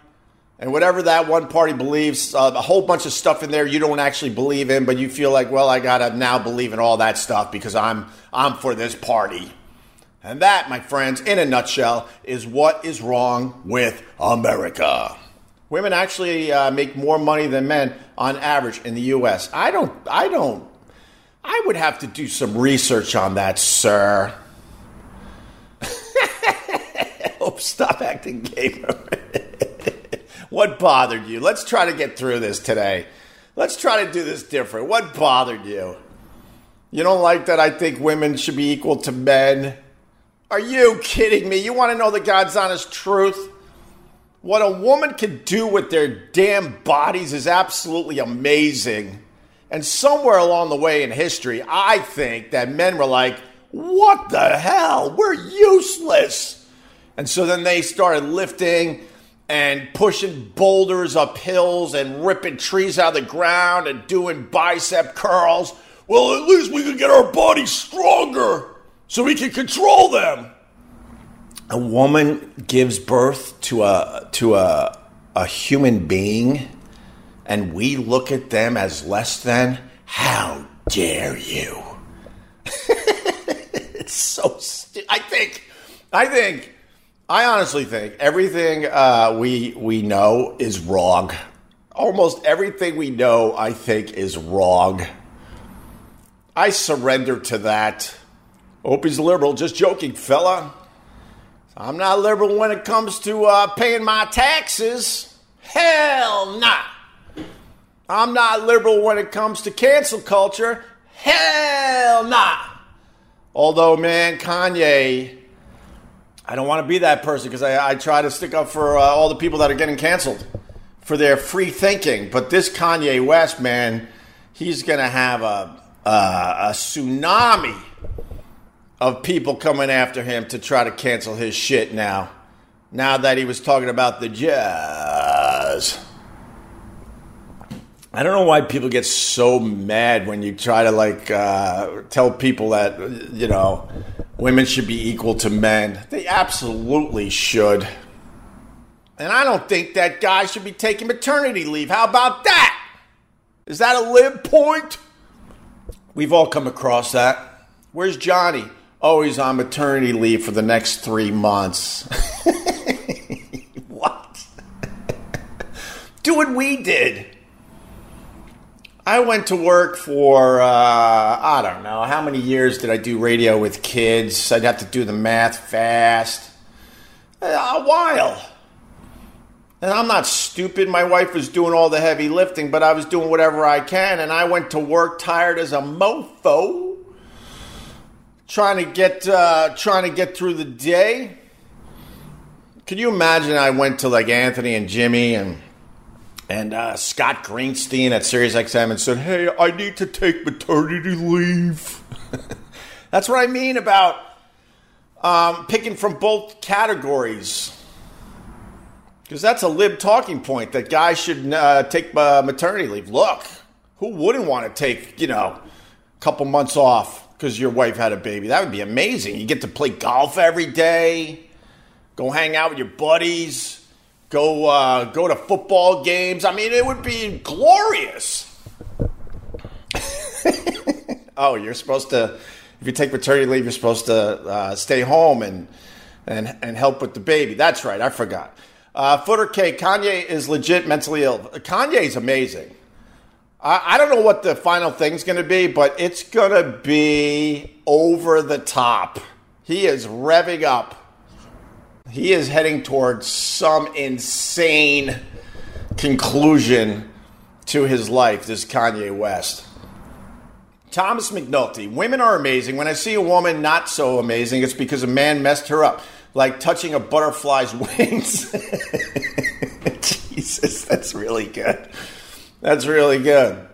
and 0.59 0.71
whatever 0.71 1.01
that 1.01 1.27
one 1.27 1.47
party 1.49 1.73
believes, 1.73 2.33
uh, 2.33 2.53
a 2.55 2.61
whole 2.61 2.83
bunch 2.83 3.05
of 3.05 3.11
stuff 3.11 3.43
in 3.43 3.51
there 3.51 3.65
you 3.65 3.79
don't 3.79 3.99
actually 3.99 4.29
believe 4.29 4.69
in, 4.69 4.85
but 4.85 4.97
you 4.97 5.09
feel 5.09 5.31
like, 5.31 5.51
well, 5.51 5.67
I 5.67 5.79
gotta 5.79 6.15
now 6.15 6.39
believe 6.39 6.71
in 6.71 6.79
all 6.79 6.97
that 6.97 7.17
stuff 7.17 7.51
because 7.51 7.75
I'm 7.75 8.05
I'm 8.31 8.55
for 8.55 8.75
this 8.75 8.95
party. 8.95 9.51
And 10.23 10.41
that, 10.41 10.69
my 10.69 10.79
friends, 10.79 11.19
in 11.19 11.37
a 11.37 11.43
nutshell, 11.43 12.07
is 12.23 12.47
what 12.47 12.85
is 12.85 13.01
wrong 13.01 13.61
with 13.65 14.01
America. 14.19 15.17
Women 15.69 15.91
actually 15.91 16.53
uh, 16.53 16.71
make 16.71 16.95
more 16.95 17.19
money 17.19 17.47
than 17.47 17.67
men 17.67 17.95
on 18.17 18.37
average 18.37 18.79
in 18.85 18.95
the 18.95 19.01
U.S. 19.01 19.49
I 19.51 19.71
don't. 19.71 19.91
I 20.09 20.29
don't. 20.29 20.65
I 21.43 21.61
would 21.65 21.75
have 21.75 21.99
to 21.99 22.07
do 22.07 22.27
some 22.27 22.57
research 22.57 23.15
on 23.15 23.35
that, 23.35 23.59
sir. 23.59 24.33
oh, 27.41 27.55
stop 27.57 28.01
acting 28.01 28.41
gamer. 28.41 28.97
what 30.49 30.79
bothered 30.79 31.25
you? 31.25 31.39
Let's 31.39 31.63
try 31.63 31.85
to 31.85 31.93
get 31.93 32.17
through 32.17 32.39
this 32.39 32.59
today. 32.59 33.07
Let's 33.55 33.75
try 33.75 34.05
to 34.05 34.11
do 34.11 34.23
this 34.23 34.43
different. 34.43 34.87
What 34.87 35.13
bothered 35.13 35.65
you? 35.65 35.97
You 36.91 37.03
don't 37.03 37.21
like 37.21 37.47
that 37.47 37.59
I 37.59 37.71
think 37.71 37.99
women 37.99 38.37
should 38.37 38.55
be 38.55 38.71
equal 38.71 38.97
to 38.97 39.11
men? 39.11 39.75
Are 40.49 40.59
you 40.59 40.99
kidding 41.01 41.49
me? 41.49 41.57
You 41.57 41.73
want 41.73 41.91
to 41.91 41.97
know 41.97 42.11
the 42.11 42.19
God's 42.19 42.55
honest 42.55 42.91
truth? 42.91 43.49
What 44.43 44.61
a 44.61 44.69
woman 44.69 45.15
can 45.15 45.43
do 45.45 45.65
with 45.65 45.89
their 45.89 46.07
damn 46.07 46.83
bodies 46.83 47.33
is 47.33 47.47
absolutely 47.47 48.19
amazing. 48.19 49.22
And 49.73 49.83
somewhere 49.83 50.37
along 50.37 50.69
the 50.69 50.75
way 50.75 51.01
in 51.01 51.09
history, 51.09 51.63
I 51.67 51.97
think 51.97 52.51
that 52.51 52.69
men 52.69 52.95
were 52.95 53.07
like, 53.07 53.39
what 53.71 54.29
the 54.29 54.55
hell? 54.55 55.15
We're 55.17 55.33
useless. 55.33 56.69
And 57.17 57.27
so 57.27 57.47
then 57.47 57.63
they 57.63 57.81
started 57.81 58.23
lifting 58.23 59.03
and 59.49 59.89
pushing 59.95 60.51
boulders 60.55 61.15
up 61.15 61.39
hills 61.39 61.95
and 61.95 62.23
ripping 62.23 62.57
trees 62.57 62.99
out 62.99 63.17
of 63.17 63.23
the 63.23 63.27
ground 63.27 63.87
and 63.87 64.05
doing 64.05 64.43
bicep 64.45 65.15
curls. 65.15 65.73
Well, 66.05 66.35
at 66.35 66.47
least 66.47 66.71
we 66.71 66.83
can 66.83 66.95
get 66.95 67.09
our 67.09 67.31
bodies 67.31 67.71
stronger. 67.71 68.75
so 69.07 69.23
we 69.23 69.33
can 69.33 69.49
control 69.49 70.09
them. 70.09 70.51
A 71.71 71.79
woman 71.79 72.53
gives 72.67 72.99
birth 72.99 73.59
to 73.61 73.81
a 73.81 74.29
to 74.33 74.53
a 74.53 74.99
a 75.35 75.47
human 75.47 76.05
being 76.05 76.69
and 77.45 77.73
we 77.73 77.97
look 77.97 78.31
at 78.31 78.49
them 78.49 78.77
as 78.77 79.05
less 79.05 79.41
than. 79.43 79.79
How 80.05 80.67
dare 80.89 81.37
you? 81.37 81.81
it's 82.65 84.13
so 84.13 84.57
stu- 84.59 85.01
I 85.09 85.19
think 85.19 85.63
I 86.11 86.25
think 86.27 86.73
I 87.27 87.45
honestly 87.45 87.85
think 87.85 88.15
everything 88.19 88.85
uh, 88.85 89.35
we 89.39 89.73
we 89.75 90.01
know 90.01 90.55
is 90.59 90.79
wrong. 90.79 91.31
Almost 91.91 92.43
everything 92.43 92.95
we 92.95 93.11
know, 93.11 93.55
I 93.55 93.71
think, 93.71 94.13
is 94.13 94.37
wrong. 94.37 95.05
I 96.55 96.69
surrender 96.69 97.39
to 97.39 97.59
that. 97.59 98.15
Hope 98.83 99.05
he's 99.05 99.19
liberal. 99.19 99.53
Just 99.53 99.75
joking, 99.75 100.13
fella. 100.13 100.73
I'm 101.75 101.97
not 101.97 102.19
liberal 102.19 102.57
when 102.57 102.71
it 102.71 102.85
comes 102.85 103.19
to 103.21 103.45
uh, 103.45 103.67
paying 103.67 104.03
my 104.03 104.25
taxes. 104.25 105.35
Hell 105.61 106.59
nah. 106.59 106.83
I'm 108.13 108.35
not 108.35 108.67
liberal 108.67 109.01
when 109.01 109.17
it 109.17 109.31
comes 109.31 109.63
to 109.63 109.71
cancel 109.71 110.21
culture. 110.21 110.85
Hell 111.15 112.23
nah. 112.25 112.57
Although, 113.55 113.97
man, 113.97 114.37
Kanye, 114.37 115.39
I 116.45 116.55
don't 116.55 116.67
want 116.67 116.83
to 116.83 116.87
be 116.87 116.99
that 116.99 117.23
person 117.23 117.49
because 117.49 117.63
I, 117.63 117.89
I, 117.89 117.95
try 117.95 118.21
to 118.21 118.29
stick 118.29 118.53
up 118.53 118.69
for 118.69 118.99
uh, 118.99 119.01
all 119.01 119.29
the 119.29 119.35
people 119.35 119.59
that 119.59 119.71
are 119.71 119.75
getting 119.75 119.97
canceled 119.97 120.45
for 121.01 121.17
their 121.17 121.37
free 121.37 121.71
thinking. 121.71 122.29
But 122.29 122.51
this 122.51 122.69
Kanye 122.69 123.25
West, 123.25 123.59
man, 123.59 124.07
he's 124.53 124.83
going 124.83 124.99
to 124.99 125.09
have 125.09 125.41
a, 125.41 125.81
a, 126.05 126.09
a 126.09 126.69
tsunami 126.73 127.81
of 129.01 129.23
people 129.23 129.55
coming 129.55 129.89
after 129.89 130.21
him 130.21 130.47
to 130.49 130.59
try 130.59 130.83
to 130.83 130.91
cancel 130.91 131.33
his 131.33 131.55
shit 131.55 131.95
now. 131.95 132.29
Now 132.91 133.17
that 133.17 133.39
he 133.39 133.45
was 133.45 133.59
talking 133.59 133.89
about 133.89 134.19
the 134.19 134.29
jazz. 134.29 136.02
I 138.15 138.21
don't 138.21 138.33
know 138.33 138.43
why 138.43 138.61
people 138.61 138.89
get 138.89 139.07
so 139.07 139.59
mad 139.59 140.27
when 140.27 140.43
you 140.43 140.53
try 140.53 140.83
to 140.83 140.91
like 140.91 141.31
uh, 141.31 142.03
tell 142.11 142.29
people 142.29 142.69
that 142.69 142.99
you 143.33 143.47
know 143.47 143.89
women 144.37 144.65
should 144.65 144.85
be 144.85 145.09
equal 145.09 145.33
to 145.35 145.49
men. 145.49 146.05
They 146.11 146.27
absolutely 146.27 147.31
should. 147.31 147.87
And 149.17 149.31
I 149.31 149.43
don't 149.43 149.67
think 149.67 149.95
that 149.95 150.21
guy 150.21 150.45
should 150.45 150.63
be 150.63 150.71
taking 150.71 151.07
maternity 151.07 151.65
leave. 151.65 151.89
How 151.89 152.03
about 152.03 152.43
that? 152.43 152.79
Is 153.65 153.79
that 153.79 153.95
a 153.95 154.11
lib 154.11 154.43
point? 154.43 154.99
We've 156.13 156.33
all 156.33 156.47
come 156.47 156.67
across 156.67 157.13
that. 157.13 157.67
Where's 157.93 158.17
Johnny? 158.17 158.65
Oh, 159.01 159.23
he's 159.23 159.39
on 159.39 159.55
maternity 159.55 160.13
leave 160.13 160.45
for 160.45 160.51
the 160.51 160.61
next 160.61 160.97
three 160.97 161.31
months. 161.31 162.03
what? 163.87 164.45
Do 166.21 166.35
what 166.35 166.53
we 166.53 166.83
did. 166.83 167.32
I 169.05 169.19
went 169.19 169.47
to 169.47 169.57
work 169.57 169.97
for, 169.97 170.61
uh, 170.61 170.65
I 170.65 171.61
don't 171.61 171.83
know, 171.83 172.03
how 172.03 172.21
many 172.21 172.39
years 172.39 172.77
did 172.77 172.89
I 172.89 172.95
do 172.95 173.17
radio 173.17 173.59
with 173.59 173.81
kids? 173.81 174.49
I'd 174.49 174.63
have 174.63 174.77
to 174.77 174.85
do 174.85 175.03
the 175.03 175.11
math 175.11 175.57
fast. 175.57 176.51
A 177.41 177.83
while. 177.83 178.41
And 179.81 179.91
I'm 179.91 180.07
not 180.07 180.25
stupid. 180.25 180.87
My 180.87 181.03
wife 181.03 181.33
was 181.33 181.49
doing 181.49 181.73
all 181.73 181.89
the 181.89 181.99
heavy 181.99 182.29
lifting, 182.29 182.71
but 182.71 182.81
I 182.81 182.93
was 182.93 183.03
doing 183.03 183.29
whatever 183.29 183.65
I 183.65 183.81
can. 183.81 184.21
And 184.21 184.31
I 184.31 184.45
went 184.45 184.71
to 184.71 184.79
work 184.79 185.19
tired 185.19 185.59
as 185.59 185.73
a 185.73 185.81
mofo, 185.81 186.95
trying 188.47 188.85
to 188.85 188.89
get, 188.89 189.27
uh, 189.27 189.75
trying 189.75 190.09
to 190.09 190.15
get 190.15 190.37
through 190.37 190.53
the 190.53 190.63
day. 190.63 191.37
Could 192.87 192.99
you 192.99 193.09
imagine 193.09 193.57
I 193.57 193.71
went 193.71 193.99
to 193.99 194.07
like 194.07 194.29
Anthony 194.29 194.75
and 194.75 194.87
Jimmy 194.87 195.35
and 195.35 195.57
and 196.49 196.73
uh, 196.73 196.95
Scott 196.95 197.43
Greenstein 197.43 198.11
at 198.11 198.23
SiriusXM 198.23 198.91
and 198.91 198.99
said, 198.99 199.17
"Hey, 199.17 199.49
I 199.57 199.71
need 199.71 199.97
to 199.97 200.05
take 200.05 200.45
maternity 200.45 201.15
leave." 201.15 202.01
That's 203.11 203.29
what 203.29 203.39
I 203.39 203.47
mean 203.47 203.77
about 203.77 204.17
um, 205.21 205.65
picking 205.67 205.95
from 205.95 206.15
both 206.15 206.61
categories, 206.61 207.79
because 209.23 209.41
that's 209.41 209.61
a 209.61 209.67
lib 209.67 209.99
talking 209.99 210.41
point 210.41 210.71
that 210.71 210.89
guys 210.89 211.19
should 211.19 211.53
uh, 211.53 211.83
take 211.83 212.15
uh, 212.15 212.41
maternity 212.43 212.87
leave. 212.87 213.09
Look, 213.09 213.43
who 213.97 214.09
wouldn't 214.09 214.45
want 214.45 214.65
to 214.65 214.79
take 214.79 215.21
you 215.21 215.27
know 215.27 215.59
a 215.61 215.61
couple 216.19 216.45
months 216.45 216.75
off 216.75 217.31
because 217.37 217.59
your 217.59 217.69
wife 217.69 217.97
had 217.97 218.13
a 218.13 218.17
baby? 218.17 218.47
That 218.47 218.63
would 218.63 218.71
be 218.71 218.81
amazing. 218.81 219.39
You 219.39 219.45
get 219.45 219.61
to 219.61 219.67
play 219.67 219.89
golf 219.89 220.37
every 220.39 220.65
day, 220.65 221.47
go 222.15 222.31
hang 222.31 222.55
out 222.55 222.71
with 222.71 222.79
your 222.79 222.89
buddies 222.89 223.82
go 224.33 224.65
uh, 224.65 225.05
go 225.05 225.27
to 225.27 225.35
football 225.35 226.03
games. 226.03 226.43
I 226.43 226.53
mean, 226.53 226.73
it 226.73 226.85
would 226.85 227.03
be 227.03 227.37
glorious. 227.37 228.49
oh, 231.37 231.55
you're 231.55 231.75
supposed 231.75 232.09
to. 232.09 232.37
If 232.81 232.87
you 232.87 232.91
take 232.91 233.13
maternity 233.13 233.45
leave, 233.45 233.63
you're 233.63 233.71
supposed 233.71 234.07
to 234.07 234.15
uh, 234.15 234.75
stay 234.75 235.01
home 235.01 235.43
and 235.43 235.67
and 236.25 236.57
and 236.61 236.75
help 236.75 236.99
with 236.99 237.13
the 237.13 237.19
baby. 237.19 237.53
That's 237.53 237.85
right. 237.85 238.01
I 238.01 238.09
forgot. 238.09 238.57
Uh, 238.95 239.17
Footer 239.19 239.45
K. 239.47 239.73
Kanye 239.73 240.25
is 240.25 240.49
legit 240.49 240.87
mentally 240.87 241.23
ill. 241.23 241.39
Kanye 241.39 242.01
is 242.01 242.15
amazing. 242.15 242.75
I, 243.61 243.81
I 243.93 243.97
don't 243.97 244.09
know 244.09 244.21
what 244.21 244.43
the 244.43 244.55
final 244.55 244.91
thing's 244.91 245.23
going 245.23 245.41
to 245.41 245.47
be, 245.47 245.67
but 245.67 245.95
it's 245.99 246.23
going 246.23 246.51
to 246.51 246.77
be 246.79 247.71
over 247.87 248.41
the 248.41 248.59
top. 248.59 249.19
He 249.63 249.87
is 249.87 250.05
revving 250.05 250.63
up 250.63 251.02
he 252.11 252.33
is 252.33 252.47
heading 252.47 252.83
towards 252.83 253.27
some 253.27 253.87
insane 253.95 255.15
conclusion 255.97 257.09
to 257.65 257.83
his 257.83 258.09
life, 258.09 258.45
this 258.45 258.65
Kanye 258.65 259.15
West. 259.15 259.65
Thomas 260.91 261.31
McNulty. 261.31 261.91
Women 261.91 262.21
are 262.21 262.35
amazing. 262.35 262.77
When 262.77 262.87
I 262.87 262.93
see 262.93 263.15
a 263.15 263.21
woman 263.21 263.61
not 263.63 263.89
so 263.89 264.19
amazing, 264.19 264.61
it's 264.61 264.73
because 264.73 265.01
a 265.01 265.07
man 265.07 265.41
messed 265.41 265.69
her 265.69 265.83
up, 265.83 266.01
like 266.35 266.59
touching 266.59 266.93
a 266.93 266.99
butterfly's 266.99 267.73
wings. 267.97 268.51
Jesus, 270.01 270.85
that's 270.85 271.15
really 271.15 271.47
good. 271.47 271.89
That's 272.61 272.85
really 272.85 273.19
good. 273.19 273.67